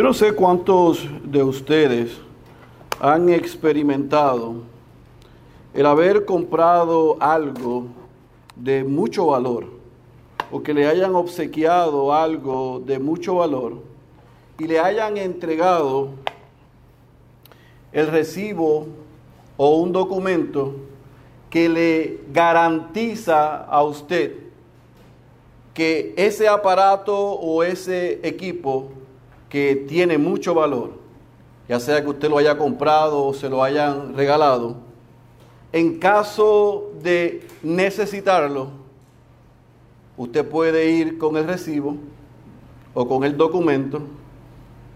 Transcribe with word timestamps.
Yo 0.00 0.04
no 0.04 0.14
sé 0.14 0.32
cuántos 0.32 1.06
de 1.24 1.42
ustedes 1.42 2.16
han 3.00 3.28
experimentado 3.28 4.54
el 5.74 5.84
haber 5.84 6.24
comprado 6.24 7.18
algo 7.20 7.84
de 8.56 8.82
mucho 8.82 9.26
valor 9.26 9.66
o 10.50 10.62
que 10.62 10.72
le 10.72 10.86
hayan 10.86 11.14
obsequiado 11.14 12.14
algo 12.14 12.80
de 12.82 12.98
mucho 12.98 13.34
valor 13.34 13.74
y 14.58 14.68
le 14.68 14.80
hayan 14.80 15.18
entregado 15.18 16.12
el 17.92 18.06
recibo 18.06 18.86
o 19.58 19.76
un 19.76 19.92
documento 19.92 20.76
que 21.50 21.68
le 21.68 22.20
garantiza 22.32 23.66
a 23.66 23.82
usted 23.82 24.32
que 25.74 26.14
ese 26.16 26.48
aparato 26.48 27.14
o 27.14 27.62
ese 27.62 28.26
equipo 28.26 28.92
que 29.50 29.74
tiene 29.76 30.16
mucho 30.16 30.54
valor, 30.54 30.92
ya 31.68 31.78
sea 31.78 32.00
que 32.00 32.08
usted 32.08 32.30
lo 32.30 32.38
haya 32.38 32.56
comprado 32.56 33.26
o 33.26 33.34
se 33.34 33.50
lo 33.50 33.62
hayan 33.62 34.14
regalado, 34.14 34.76
en 35.72 35.98
caso 35.98 36.92
de 37.02 37.46
necesitarlo, 37.62 38.68
usted 40.16 40.48
puede 40.48 40.90
ir 40.90 41.18
con 41.18 41.36
el 41.36 41.46
recibo 41.46 41.96
o 42.94 43.06
con 43.06 43.24
el 43.24 43.36
documento 43.36 44.02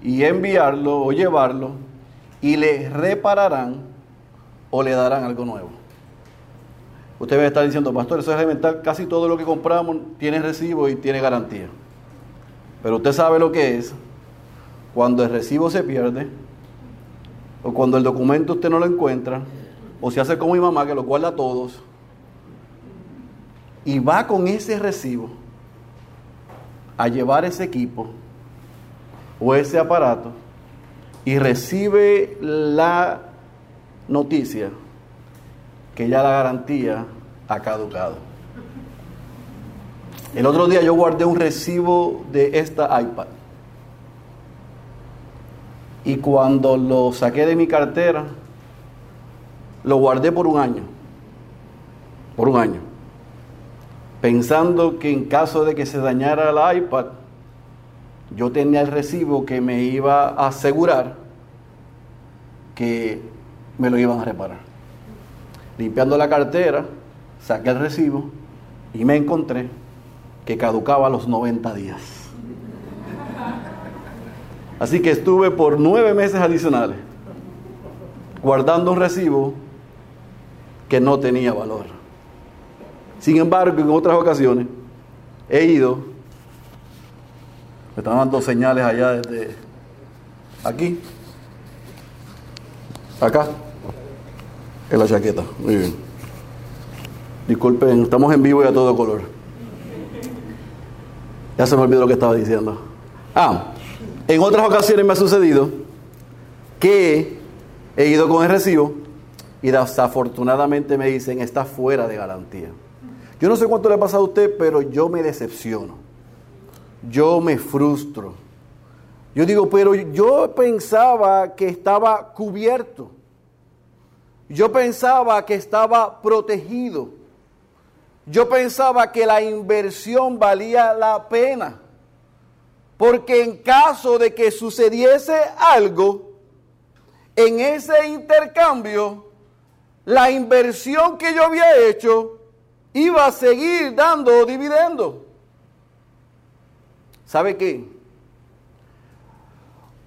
y 0.03 0.23
enviarlo 0.25 1.03
o 1.03 1.12
llevarlo 1.12 1.73
y 2.41 2.57
le 2.57 2.89
repararán 2.89 3.83
o 4.71 4.83
le 4.83 4.93
darán 4.93 5.25
algo 5.25 5.45
nuevo. 5.45 5.71
Usted 7.19 7.39
va 7.39 7.43
a 7.43 7.47
estar 7.47 7.65
diciendo, 7.65 7.93
pastor, 7.93 8.19
eso 8.21 8.33
es 8.33 8.37
elemental, 8.37 8.83
casi 8.83 9.06
todo 9.06 9.28
lo 9.28 9.37
que 9.37 9.45
compramos 9.45 9.97
tiene 10.19 10.41
recibo 10.41 10.89
y 10.89 10.97
tiene 10.97 11.21
garantía. 11.21 11.69
Pero 12.83 12.97
usted 12.97 13.12
sabe 13.12 13.39
lo 13.39 13.50
que 13.50 13.78
es 13.78 13.95
cuando 14.95 15.25
el 15.25 15.31
recibo 15.31 15.70
se 15.70 15.83
pierde, 15.83 16.28
o 17.62 17.73
cuando 17.73 17.97
el 17.97 18.05
documento 18.05 18.55
usted 18.55 18.70
no 18.70 18.78
lo 18.78 18.87
encuentra, 18.87 19.42
o 20.00 20.11
se 20.11 20.20
hace 20.20 20.39
como 20.39 20.55
mi 20.55 20.61
mamá 20.61 20.87
que 20.87 20.95
lo 20.95 21.03
guarda 21.03 21.34
todos, 21.34 21.81
y 23.84 23.98
va 23.98 24.27
con 24.27 24.48
ese 24.48 24.78
recibo 24.78 25.31
a 26.97 27.09
llevar 27.09 27.45
ese 27.45 27.65
equipo 27.65 28.09
o 29.41 29.55
ese 29.55 29.78
aparato 29.78 30.31
y 31.25 31.39
recibe 31.39 32.39
la 32.41 33.20
noticia 34.09 34.70
que 35.95 36.09
ya 36.09 36.22
la 36.22 36.31
garantía 36.31 37.06
ha 37.48 37.61
caducado. 37.61 38.17
El 40.34 40.47
otro 40.47 40.67
día 40.67 40.83
yo 40.83 40.95
guardé 40.95 41.25
un 41.25 41.37
recibo 41.37 42.25
de 42.33 42.59
esta 42.59 43.00
iPad. 43.00 43.27
Y 46.05 46.16
cuando 46.16 46.77
lo 46.77 47.12
saqué 47.12 47.47
de 47.47 47.56
mi 47.56 47.66
cartera, 47.66 48.24
lo 49.84 49.97
guardé 49.97 50.33
por 50.33 50.47
un 50.47 50.58
año. 50.58 50.83
Por 52.36 52.48
un 52.48 52.56
año. 52.58 52.80
Pensando 54.20 54.98
que 54.98 55.10
en 55.10 55.27
caso 55.27 55.64
de 55.64 55.75
que 55.75 55.86
se 55.86 55.98
dañara 55.98 56.50
el 56.50 56.78
iPad, 56.78 57.06
yo 58.34 58.50
tenía 58.50 58.80
el 58.80 58.88
recibo 58.88 59.44
que 59.44 59.60
me 59.60 59.82
iba 59.82 60.28
a 60.28 60.48
asegurar 60.48 61.16
que 62.75 63.22
me 63.78 63.91
lo 63.91 63.98
iban 63.98 64.20
a 64.20 64.25
reparar. 64.25 64.58
Limpiando 65.78 66.16
la 66.16 66.28
cartera, 66.28 66.84
saqué 67.41 67.70
el 67.70 67.78
recibo 67.78 68.30
y 68.92 69.05
me 69.05 69.16
encontré 69.16 69.69
que 70.44 70.56
caducaba 70.56 71.06
a 71.06 71.10
los 71.10 71.28
90 71.28 71.75
días. 71.75 72.23
Así 74.84 75.00
que 75.00 75.12
estuve 75.12 75.50
por 75.50 75.81
nueve 75.81 76.12
meses 76.12 76.39
adicionales 76.39 76.99
guardando 78.43 78.93
un 78.93 78.99
recibo 78.99 79.55
que 80.91 81.00
no 81.00 81.19
tenía 81.19 81.55
valor. 81.55 81.87
Sin 83.19 83.39
embargo, 83.39 83.81
en 83.81 83.89
otras 83.89 84.15
ocasiones 84.15 84.67
he 85.49 85.65
ido, 85.65 86.00
me 87.97 88.00
están 88.00 88.19
dando 88.19 88.43
señales 88.43 88.84
allá 88.84 89.12
desde 89.12 89.56
aquí, 90.62 91.00
acá, 93.23 93.47
en 94.91 94.99
la 94.99 95.06
chaqueta. 95.06 95.44
Muy 95.61 95.77
bien. 95.77 95.94
Disculpen, 97.49 98.03
estamos 98.03 98.34
en 98.34 98.43
vivo 98.43 98.62
y 98.62 98.67
a 98.67 98.73
todo 98.75 98.94
color. 98.94 99.23
Ya 101.56 101.67
se 101.67 101.75
me 101.75 101.81
olvidó 101.81 102.03
lo 102.03 102.06
que 102.06 102.12
estaba 102.12 102.34
diciendo. 102.34 102.83
Ah, 103.34 103.71
en 104.29 104.41
otras 104.41 104.67
ocasiones 104.67 105.05
me 105.05 105.12
ha 105.12 105.17
sucedido 105.17 105.69
que 106.81 107.39
he 107.97 108.07
ido 108.07 108.29
con 108.29 108.43
el 108.43 108.51
recibo 108.51 108.95
y 109.62 109.71
desafortunadamente 109.71 110.99
me 110.99 111.07
dicen 111.07 111.41
está 111.41 111.65
fuera 111.65 112.07
de 112.07 112.17
garantía. 112.17 112.71
Yo 113.41 113.49
no 113.49 113.57
sé 113.57 113.67
cuánto 113.67 113.89
le 113.89 113.97
ha 113.97 113.99
pasado 113.99 114.25
a 114.25 114.27
usted, 114.27 114.57
pero 114.59 114.83
yo 114.83 115.09
me 115.09 115.23
decepciono. 115.23 115.97
Yo 117.11 117.41
me 117.41 117.59
frustro. 117.59 118.35
Yo 119.35 119.45
digo, 119.45 119.69
pero 119.69 119.95
yo 119.95 120.55
pensaba 120.55 121.55
que 121.55 121.69
estaba 121.69 122.33
cubierto. 122.33 123.11
Yo 124.49 124.71
pensaba 124.71 125.45
que 125.45 125.55
estaba 125.55 126.23
protegido. 126.23 127.09
Yo 128.27 128.49
pensaba 128.49 129.11
que 129.11 129.27
la 129.27 129.43
inversión 129.43 130.39
valía 130.39 130.95
la 130.95 131.29
pena. 131.29 131.81
Porque 132.97 133.43
en 133.43 133.56
caso 133.59 134.19
de 134.19 134.34
que 134.34 134.50
sucediese 134.50 135.37
algo, 135.59 136.32
en 137.37 137.60
ese 137.60 138.06
intercambio, 138.06 139.25
la 140.05 140.31
inversión 140.31 141.19
que 141.19 141.34
yo 141.34 141.44
había 141.44 141.77
hecho 141.88 142.38
iba 142.93 143.27
a 143.27 143.32
seguir 143.32 143.94
dando 143.94 144.44
dividendo. 144.44 145.25
¿Sabe 147.27 147.56
qué? 147.56 147.84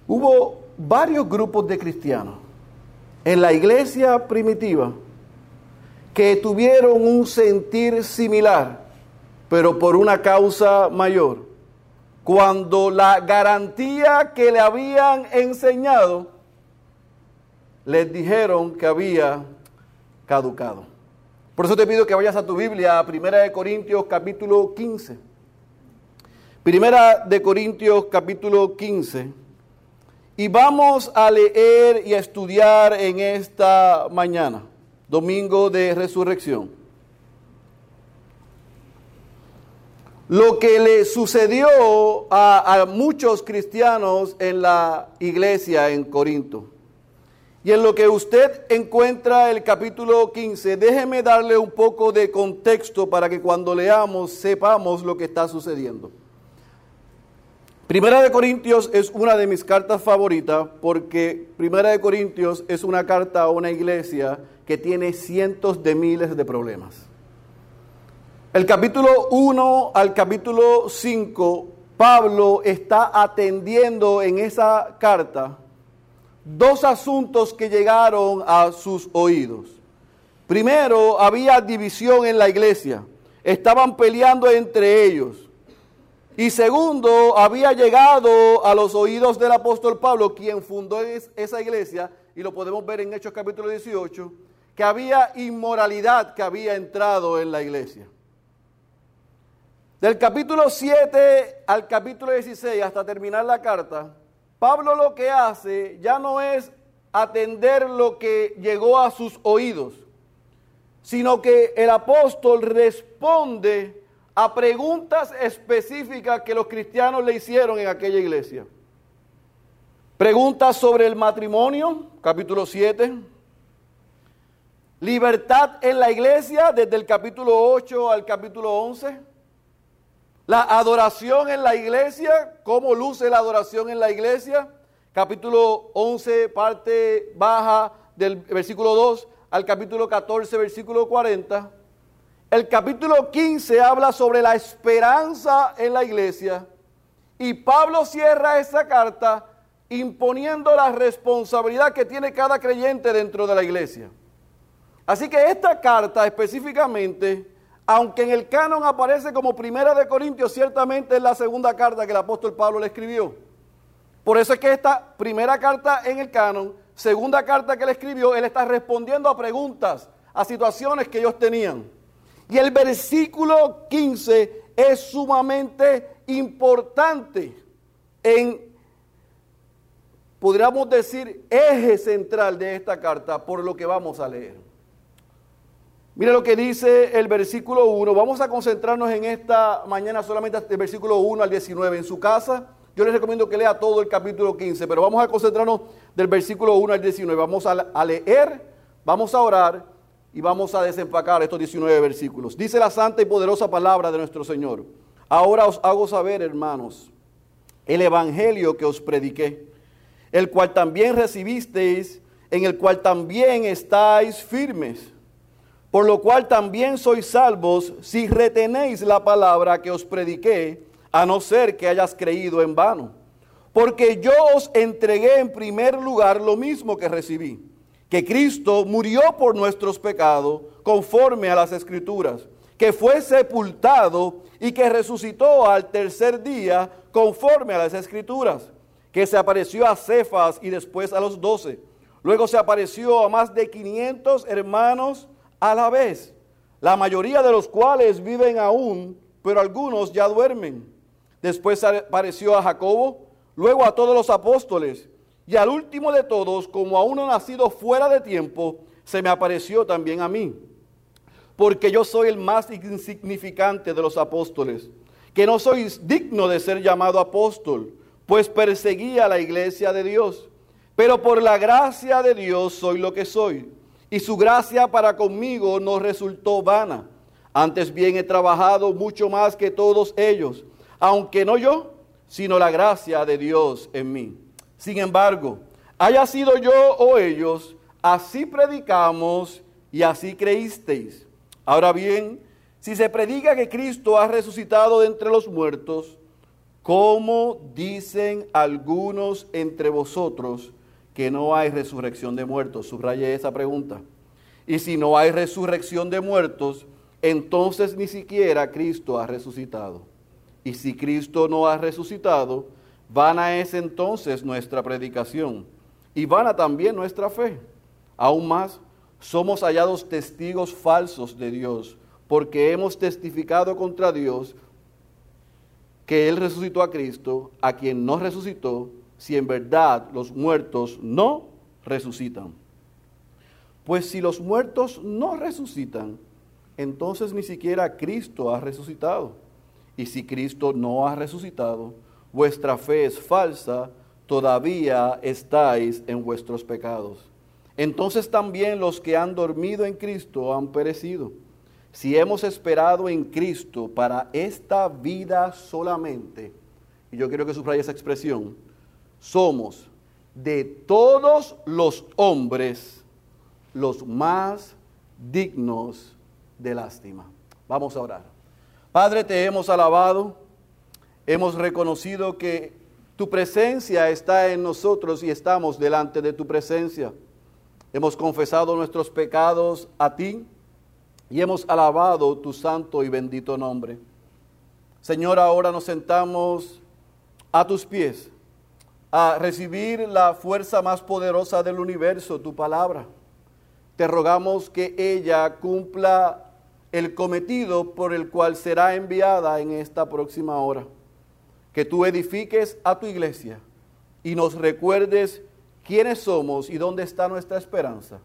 Hubo 0.06 0.60
varios 0.78 1.28
grupos 1.28 1.66
de 1.68 1.78
cristianos 1.78 2.36
en 3.24 3.42
la 3.42 3.52
iglesia 3.52 4.26
primitiva 4.26 4.92
que 6.14 6.36
tuvieron 6.36 7.06
un 7.06 7.26
sentir 7.26 8.02
similar, 8.02 8.86
pero 9.50 9.78
por 9.78 9.94
una 9.96 10.22
causa 10.22 10.88
mayor 10.88 11.47
cuando 12.28 12.90
la 12.90 13.20
garantía 13.20 14.32
que 14.34 14.52
le 14.52 14.60
habían 14.60 15.24
enseñado 15.32 16.26
les 17.86 18.12
dijeron 18.12 18.74
que 18.74 18.84
había 18.84 19.46
caducado. 20.26 20.84
Por 21.54 21.64
eso 21.64 21.74
te 21.74 21.86
pido 21.86 22.06
que 22.06 22.14
vayas 22.14 22.36
a 22.36 22.44
tu 22.44 22.54
Biblia, 22.54 22.98
a 22.98 23.06
Primera 23.06 23.38
de 23.38 23.50
Corintios 23.50 24.04
capítulo 24.10 24.74
15. 24.74 25.18
Primera 26.62 27.24
de 27.24 27.40
Corintios 27.40 28.04
capítulo 28.10 28.76
15. 28.76 29.32
Y 30.36 30.48
vamos 30.48 31.10
a 31.14 31.30
leer 31.30 32.06
y 32.06 32.12
a 32.12 32.18
estudiar 32.18 32.92
en 32.92 33.20
esta 33.20 34.06
mañana, 34.10 34.64
domingo 35.08 35.70
de 35.70 35.94
resurrección. 35.94 36.77
Lo 40.28 40.58
que 40.58 40.78
le 40.78 41.04
sucedió 41.06 42.26
a, 42.30 42.86
muchos 42.86 43.42
cristianos 43.42 44.36
en 44.38 44.60
la 44.60 45.08
iglesia 45.20 45.88
en 45.88 46.04
Corinto. 46.04 46.66
Y 47.64 47.72
en 47.72 47.82
lo 47.82 47.94
que 47.94 48.08
usted 48.08 48.62
encuentra 48.68 49.50
el 49.50 49.62
capítulo 49.62 50.32
15, 50.32 50.76
déjeme 50.76 51.22
darle 51.22 51.56
un 51.56 51.70
poco 51.70 52.12
de 52.12 52.30
contexto 52.30 53.08
para 53.08 53.28
que 53.28 53.40
cuando 53.40 53.74
leamos 53.74 54.32
sepamos 54.32 55.02
lo 55.02 55.16
que 55.16 55.24
está 55.24 55.48
sucediendo. 55.48 56.10
Primera 57.86 58.22
de 58.22 58.30
Corintios 58.30 58.90
es 58.92 59.10
una 59.10 59.34
de 59.36 59.46
mis 59.46 59.64
cartas 59.64 60.02
favoritas 60.02 60.68
porque 60.82 61.48
Primera 61.56 61.88
de 61.88 62.00
Corintios 62.00 62.64
es 62.68 62.84
una 62.84 63.06
carta 63.06 63.42
a 63.42 63.48
una 63.50 63.70
iglesia 63.70 64.38
que 64.66 64.76
tiene 64.76 65.14
cientos 65.14 65.82
de 65.82 65.94
miles 65.94 66.36
de 66.36 66.44
problemas. 66.44 67.07
El 68.50 68.64
capítulo 68.64 69.28
1 69.30 69.92
al 69.92 70.14
capítulo 70.14 70.88
5, 70.88 71.68
Pablo 71.98 72.62
está 72.64 73.10
atendiendo 73.12 74.22
en 74.22 74.38
esa 74.38 74.96
carta 74.98 75.58
dos 76.46 76.82
asuntos 76.82 77.52
que 77.52 77.68
llegaron 77.68 78.42
a 78.46 78.72
sus 78.72 79.10
oídos. 79.12 79.66
Primero, 80.46 81.20
había 81.20 81.60
división 81.60 82.24
en 82.24 82.38
la 82.38 82.48
iglesia. 82.48 83.04
Estaban 83.44 83.98
peleando 83.98 84.48
entre 84.50 85.04
ellos. 85.04 85.36
Y 86.34 86.48
segundo, 86.48 87.36
había 87.36 87.74
llegado 87.74 88.64
a 88.64 88.74
los 88.74 88.94
oídos 88.94 89.38
del 89.38 89.52
apóstol 89.52 89.98
Pablo, 89.98 90.34
quien 90.34 90.62
fundó 90.62 91.02
esa 91.02 91.60
iglesia, 91.60 92.10
y 92.34 92.42
lo 92.42 92.54
podemos 92.54 92.84
ver 92.86 93.02
en 93.02 93.12
Hechos 93.12 93.32
capítulo 93.32 93.68
18, 93.68 94.32
que 94.74 94.84
había 94.84 95.32
inmoralidad 95.34 96.32
que 96.32 96.42
había 96.42 96.76
entrado 96.76 97.38
en 97.42 97.52
la 97.52 97.60
iglesia. 97.60 98.08
Del 100.00 100.16
capítulo 100.16 100.70
7 100.70 101.64
al 101.66 101.88
capítulo 101.88 102.30
16, 102.30 102.80
hasta 102.84 103.04
terminar 103.04 103.44
la 103.44 103.60
carta, 103.60 104.14
Pablo 104.60 104.94
lo 104.94 105.12
que 105.12 105.28
hace 105.28 105.98
ya 106.00 106.20
no 106.20 106.40
es 106.40 106.70
atender 107.10 107.90
lo 107.90 108.16
que 108.16 108.54
llegó 108.60 109.00
a 109.00 109.10
sus 109.10 109.40
oídos, 109.42 109.94
sino 111.02 111.42
que 111.42 111.74
el 111.76 111.90
apóstol 111.90 112.62
responde 112.62 114.00
a 114.36 114.54
preguntas 114.54 115.34
específicas 115.40 116.42
que 116.42 116.54
los 116.54 116.68
cristianos 116.68 117.24
le 117.24 117.34
hicieron 117.34 117.76
en 117.80 117.88
aquella 117.88 118.20
iglesia. 118.20 118.64
Preguntas 120.16 120.76
sobre 120.76 121.08
el 121.08 121.16
matrimonio, 121.16 122.06
capítulo 122.20 122.66
7. 122.66 123.14
Libertad 125.00 125.78
en 125.80 125.98
la 125.98 126.12
iglesia, 126.12 126.70
desde 126.70 126.94
el 126.94 127.04
capítulo 127.04 127.58
8 127.58 128.12
al 128.12 128.24
capítulo 128.24 128.72
11. 128.72 129.27
La 130.48 130.62
adoración 130.62 131.50
en 131.50 131.62
la 131.62 131.76
iglesia, 131.76 132.54
cómo 132.62 132.94
luce 132.94 133.28
la 133.28 133.36
adoración 133.36 133.90
en 133.90 134.00
la 134.00 134.10
iglesia. 134.10 134.66
Capítulo 135.12 135.90
11, 135.92 136.48
parte 136.48 137.34
baja 137.36 137.92
del 138.16 138.36
versículo 138.36 138.94
2 138.94 139.28
al 139.50 139.66
capítulo 139.66 140.08
14, 140.08 140.56
versículo 140.56 141.06
40. 141.06 141.70
El 142.50 142.66
capítulo 142.66 143.30
15 143.30 143.78
habla 143.78 144.10
sobre 144.10 144.40
la 144.40 144.54
esperanza 144.54 145.74
en 145.76 145.92
la 145.92 146.02
iglesia. 146.02 146.66
Y 147.38 147.52
Pablo 147.52 148.06
cierra 148.06 148.58
esa 148.58 148.88
carta 148.88 149.44
imponiendo 149.90 150.74
la 150.74 150.92
responsabilidad 150.92 151.92
que 151.92 152.06
tiene 152.06 152.32
cada 152.32 152.58
creyente 152.58 153.12
dentro 153.12 153.46
de 153.46 153.54
la 153.54 153.62
iglesia. 153.62 154.08
Así 155.04 155.28
que 155.28 155.50
esta 155.50 155.78
carta 155.78 156.26
específicamente, 156.26 157.57
aunque 157.90 158.22
en 158.22 158.32
el 158.32 158.50
canon 158.50 158.84
aparece 158.84 159.32
como 159.32 159.56
primera 159.56 159.94
de 159.94 160.06
Corintios, 160.06 160.52
ciertamente 160.52 161.16
es 161.16 161.22
la 161.22 161.34
segunda 161.34 161.74
carta 161.74 162.04
que 162.04 162.12
el 162.12 162.18
apóstol 162.18 162.52
Pablo 162.52 162.78
le 162.78 162.88
escribió. 162.88 163.34
Por 164.22 164.36
eso 164.36 164.52
es 164.52 164.60
que 164.60 164.70
esta 164.70 165.14
primera 165.16 165.58
carta 165.58 166.02
en 166.04 166.18
el 166.18 166.30
canon, 166.30 166.74
segunda 166.94 167.42
carta 167.46 167.78
que 167.78 167.86
le 167.86 167.92
escribió, 167.92 168.36
él 168.36 168.44
está 168.44 168.66
respondiendo 168.66 169.26
a 169.26 169.36
preguntas, 169.38 170.06
a 170.34 170.44
situaciones 170.44 171.08
que 171.08 171.20
ellos 171.20 171.38
tenían. 171.38 171.90
Y 172.50 172.58
el 172.58 172.70
versículo 172.72 173.86
15 173.88 174.64
es 174.76 175.00
sumamente 175.00 176.10
importante 176.26 177.56
en 178.22 178.68
podríamos 180.38 180.90
decir, 180.90 181.46
eje 181.48 181.96
central 181.96 182.58
de 182.58 182.76
esta 182.76 183.00
carta 183.00 183.42
por 183.42 183.64
lo 183.64 183.74
que 183.74 183.86
vamos 183.86 184.20
a 184.20 184.28
leer. 184.28 184.68
Mire 186.18 186.32
lo 186.32 186.42
que 186.42 186.56
dice 186.56 187.16
el 187.16 187.28
versículo 187.28 187.86
1. 187.86 188.12
Vamos 188.12 188.40
a 188.40 188.48
concentrarnos 188.48 189.08
en 189.12 189.24
esta 189.24 189.84
mañana 189.86 190.20
solamente 190.20 190.60
del 190.60 190.76
versículo 190.76 191.18
1 191.18 191.44
al 191.44 191.48
19. 191.48 191.98
En 191.98 192.02
su 192.02 192.18
casa, 192.18 192.66
yo 192.96 193.04
les 193.04 193.14
recomiendo 193.14 193.48
que 193.48 193.56
lea 193.56 193.78
todo 193.78 194.02
el 194.02 194.08
capítulo 194.08 194.56
15, 194.56 194.88
pero 194.88 195.00
vamos 195.00 195.22
a 195.22 195.28
concentrarnos 195.28 195.82
del 196.16 196.26
versículo 196.26 196.74
1 196.74 196.94
al 196.94 197.00
19. 197.00 197.40
Vamos 197.40 197.66
a, 197.66 197.70
a 197.70 198.04
leer, 198.04 198.60
vamos 199.04 199.32
a 199.32 199.40
orar 199.40 199.84
y 200.34 200.40
vamos 200.40 200.74
a 200.74 200.82
desempacar 200.82 201.40
estos 201.44 201.60
19 201.60 202.00
versículos. 202.00 202.56
Dice 202.56 202.80
la 202.80 202.90
santa 202.90 203.22
y 203.22 203.24
poderosa 203.24 203.70
palabra 203.70 204.10
de 204.10 204.18
nuestro 204.18 204.42
Señor. 204.42 204.84
Ahora 205.28 205.66
os 205.66 205.78
hago 205.84 206.08
saber, 206.08 206.42
hermanos, 206.42 207.12
el 207.86 208.02
evangelio 208.02 208.76
que 208.76 208.84
os 208.84 209.00
prediqué 209.00 209.68
el 210.32 210.50
cual 210.50 210.74
también 210.74 211.16
recibisteis, 211.16 212.20
en 212.50 212.64
el 212.64 212.76
cual 212.76 213.02
también 213.02 213.64
estáis 213.64 214.42
firmes. 214.42 215.12
Por 215.90 216.04
lo 216.04 216.20
cual 216.20 216.48
también 216.48 216.98
sois 216.98 217.26
salvos 217.26 217.94
si 218.02 218.28
retenéis 218.28 219.00
la 219.00 219.24
palabra 219.24 219.80
que 219.80 219.90
os 219.90 220.04
prediqué, 220.04 220.86
a 221.10 221.24
no 221.24 221.40
ser 221.40 221.76
que 221.76 221.88
hayas 221.88 222.14
creído 222.14 222.60
en 222.60 222.74
vano. 222.74 223.12
Porque 223.72 224.20
yo 224.20 224.32
os 224.54 224.70
entregué 224.74 225.38
en 225.38 225.52
primer 225.52 225.94
lugar 226.00 226.40
lo 226.40 226.56
mismo 226.56 226.96
que 226.96 227.08
recibí, 227.08 227.62
que 228.08 228.24
Cristo 228.24 228.84
murió 228.84 229.20
por 229.38 229.54
nuestros 229.54 229.98
pecados 229.98 230.62
conforme 230.82 231.48
a 231.48 231.54
las 231.54 231.72
escrituras, 231.72 232.48
que 232.76 232.92
fue 232.92 233.20
sepultado 233.20 234.42
y 234.60 234.72
que 234.72 234.88
resucitó 234.88 235.68
al 235.68 235.90
tercer 235.90 236.42
día 236.42 236.90
conforme 237.12 237.74
a 237.74 237.78
las 237.78 237.94
escrituras 237.94 238.70
que 239.12 239.26
se 239.26 239.36
apareció 239.36 239.86
a 239.86 239.96
Cefas 239.96 240.58
y 240.62 240.70
después 240.70 241.12
a 241.12 241.20
los 241.20 241.40
doce. 241.40 241.80
Luego 242.22 242.46
se 242.46 242.58
apareció 242.58 243.24
a 243.24 243.28
más 243.28 243.54
de 243.54 243.70
500 243.70 244.46
hermanos 244.46 245.28
a 245.60 245.74
la 245.74 245.90
vez, 245.90 246.34
la 246.80 246.96
mayoría 246.96 247.42
de 247.42 247.52
los 247.52 247.68
cuales 247.68 248.22
viven 248.22 248.58
aún, 248.58 249.18
pero 249.42 249.60
algunos 249.60 250.12
ya 250.12 250.28
duermen. 250.28 250.86
Después 251.42 251.82
apareció 251.84 252.56
a 252.56 252.62
Jacobo, 252.62 253.26
luego 253.56 253.84
a 253.84 253.94
todos 253.94 254.14
los 254.14 254.30
apóstoles, 254.30 255.08
y 255.46 255.56
al 255.56 255.68
último 255.68 256.12
de 256.12 256.22
todos, 256.22 256.68
como 256.68 256.98
a 256.98 257.04
uno 257.04 257.26
nacido 257.26 257.70
fuera 257.70 258.08
de 258.08 258.20
tiempo, 258.20 258.80
se 259.04 259.22
me 259.22 259.28
apareció 259.28 259.86
también 259.86 260.20
a 260.20 260.28
mí. 260.28 260.54
Porque 261.56 261.90
yo 261.90 262.04
soy 262.04 262.28
el 262.28 262.36
más 262.36 262.70
insignificante 262.70 263.94
de 263.94 264.02
los 264.02 264.16
apóstoles, 264.16 264.90
que 265.32 265.46
no 265.46 265.58
soy 265.58 265.88
digno 266.02 266.48
de 266.48 266.60
ser 266.60 266.82
llamado 266.82 267.18
apóstol 267.18 267.94
pues 268.28 268.46
perseguía 268.46 269.26
la 269.26 269.40
iglesia 269.40 269.90
de 269.90 270.04
Dios. 270.04 270.50
Pero 270.94 271.22
por 271.22 271.42
la 271.42 271.56
gracia 271.56 272.22
de 272.22 272.34
Dios 272.34 272.74
soy 272.74 272.98
lo 272.98 273.14
que 273.14 273.24
soy. 273.24 273.72
Y 274.10 274.20
su 274.20 274.36
gracia 274.36 274.88
para 274.88 275.16
conmigo 275.16 275.78
no 275.80 275.98
resultó 275.98 276.62
vana. 276.62 277.08
Antes 277.52 277.92
bien 277.92 278.16
he 278.16 278.22
trabajado 278.22 278.92
mucho 278.92 279.28
más 279.28 279.56
que 279.56 279.70
todos 279.70 280.14
ellos, 280.16 280.64
aunque 280.98 281.44
no 281.44 281.56
yo, 281.56 281.92
sino 282.26 282.58
la 282.58 282.70
gracia 282.70 283.24
de 283.24 283.36
Dios 283.36 283.90
en 283.92 284.12
mí. 284.12 284.36
Sin 284.76 284.98
embargo, 284.98 285.58
haya 285.98 286.24
sido 286.26 286.56
yo 286.56 286.96
o 286.98 287.18
ellos, 287.18 287.74
así 288.00 288.46
predicamos 288.46 289.62
y 289.90 290.02
así 290.02 290.34
creísteis. 290.34 291.26
Ahora 291.64 291.92
bien, 291.92 292.40
si 292.80 292.94
se 292.94 293.08
predica 293.08 293.56
que 293.56 293.68
Cristo 293.68 294.18
ha 294.18 294.28
resucitado 294.28 295.00
de 295.00 295.08
entre 295.08 295.30
los 295.30 295.48
muertos, 295.48 296.18
¿Cómo 296.88 297.60
dicen 297.74 298.48
algunos 298.54 299.46
entre 299.52 299.90
vosotros 299.90 300.72
que 301.18 301.32
no 301.32 301.56
hay 301.56 301.70
resurrección 301.70 302.36
de 302.36 302.44
muertos? 302.44 302.86
Subraye 302.86 303.34
esa 303.34 303.50
pregunta. 303.50 304.00
Y 304.68 304.78
si 304.78 304.96
no 304.96 305.18
hay 305.18 305.32
resurrección 305.32 306.10
de 306.10 306.20
muertos, 306.20 306.86
entonces 307.22 307.96
ni 307.96 308.06
siquiera 308.06 308.70
Cristo 308.70 309.18
ha 309.18 309.26
resucitado. 309.26 310.02
Y 310.62 310.74
si 310.74 310.94
Cristo 310.94 311.48
no 311.48 311.66
ha 311.66 311.76
resucitado, 311.76 312.68
vana 313.08 313.58
es 313.58 313.74
entonces 313.74 314.44
nuestra 314.44 314.80
predicación 314.80 315.66
y 316.14 316.24
vana 316.24 316.54
también 316.54 316.94
nuestra 316.94 317.28
fe. 317.28 317.58
Aún 318.16 318.46
más, 318.46 318.78
somos 319.18 319.62
hallados 319.64 320.08
testigos 320.08 320.72
falsos 320.72 321.36
de 321.36 321.50
Dios, 321.50 321.96
porque 322.28 322.70
hemos 322.70 322.96
testificado 322.96 323.76
contra 323.76 324.12
Dios 324.12 324.54
que 326.06 326.28
Él 326.28 326.36
resucitó 326.36 326.80
a 326.80 326.92
Cristo, 326.92 327.50
a 327.60 327.72
quien 327.72 328.06
no 328.06 328.20
resucitó, 328.20 328.90
si 329.18 329.36
en 329.36 329.46
verdad 329.46 330.08
los 330.14 330.32
muertos 330.32 330.98
no 331.02 331.44
resucitan. 331.84 332.54
Pues 333.84 334.08
si 334.08 334.22
los 334.22 334.40
muertos 334.40 335.02
no 335.04 335.36
resucitan, 335.36 336.18
entonces 336.78 337.34
ni 337.34 337.42
siquiera 337.42 337.96
Cristo 337.96 338.54
ha 338.54 338.60
resucitado. 338.60 339.32
Y 339.96 340.06
si 340.06 340.24
Cristo 340.24 340.72
no 340.72 341.06
ha 341.06 341.14
resucitado, 341.14 341.92
vuestra 342.32 342.78
fe 342.78 343.04
es 343.04 343.18
falsa, 343.18 343.90
todavía 344.26 345.18
estáis 345.22 346.02
en 346.06 346.24
vuestros 346.24 346.64
pecados. 346.64 347.28
Entonces 347.76 348.30
también 348.30 348.80
los 348.80 349.00
que 349.00 349.16
han 349.16 349.34
dormido 349.34 349.84
en 349.84 349.92
Cristo 349.92 350.54
han 350.54 350.68
perecido 350.68 351.32
si 351.92 352.16
hemos 352.16 352.44
esperado 352.44 353.08
en 353.08 353.24
Cristo 353.24 353.88
para 353.88 354.28
esta 354.32 354.88
vida 354.88 355.52
solamente, 355.52 356.52
y 357.10 357.16
yo 357.16 357.28
quiero 357.28 357.46
que 357.46 357.54
subraye 357.54 357.80
esa 357.80 357.92
expresión, 357.92 358.56
somos 359.20 359.88
de 360.34 360.64
todos 360.64 361.56
los 361.64 362.04
hombres 362.16 363.02
los 363.74 364.06
más 364.06 364.74
dignos 365.30 366.14
de 366.58 366.74
lástima. 366.74 367.26
Vamos 367.68 367.96
a 367.96 368.00
orar. 368.00 368.22
Padre, 368.92 369.24
te 369.24 369.44
hemos 369.44 369.68
alabado, 369.68 370.36
hemos 371.26 371.54
reconocido 371.54 372.38
que 372.38 372.72
tu 373.16 373.28
presencia 373.28 374.08
está 374.10 374.52
en 374.52 374.62
nosotros 374.62 375.22
y 375.22 375.30
estamos 375.30 375.78
delante 375.78 376.22
de 376.22 376.32
tu 376.32 376.46
presencia. 376.46 377.12
Hemos 377.92 378.16
confesado 378.16 378.76
nuestros 378.76 379.10
pecados 379.10 379.88
a 379.98 380.14
ti 380.14 380.46
y 381.28 381.40
hemos 381.40 381.64
alabado 381.68 382.38
tu 382.38 382.52
santo 382.52 383.02
y 383.02 383.08
bendito 383.08 383.58
nombre. 383.58 383.98
Señor, 385.00 385.38
ahora 385.38 385.72
nos 385.72 385.84
sentamos 385.84 386.80
a 387.50 387.66
tus 387.66 387.84
pies 387.84 388.30
a 389.10 389.38
recibir 389.38 390.00
la 390.08 390.34
fuerza 390.34 390.82
más 390.82 391.00
poderosa 391.00 391.62
del 391.62 391.80
universo, 391.80 392.40
tu 392.40 392.54
palabra. 392.54 393.06
Te 393.96 394.06
rogamos 394.06 394.68
que 394.68 394.94
ella 394.98 395.56
cumpla 395.56 396.44
el 396.92 397.14
cometido 397.14 397.94
por 397.94 398.12
el 398.12 398.30
cual 398.30 398.56
será 398.56 398.94
enviada 398.94 399.60
en 399.60 399.72
esta 399.72 400.08
próxima 400.08 400.58
hora. 400.58 400.86
Que 401.72 401.84
tú 401.84 402.04
edifiques 402.04 402.78
a 402.84 402.98
tu 402.98 403.06
iglesia 403.06 403.60
y 404.22 404.34
nos 404.34 404.54
recuerdes 404.54 405.42
quiénes 405.84 406.20
somos 406.20 406.68
y 406.68 406.76
dónde 406.76 407.02
está 407.02 407.28
nuestra 407.28 407.56
esperanza, 407.56 408.20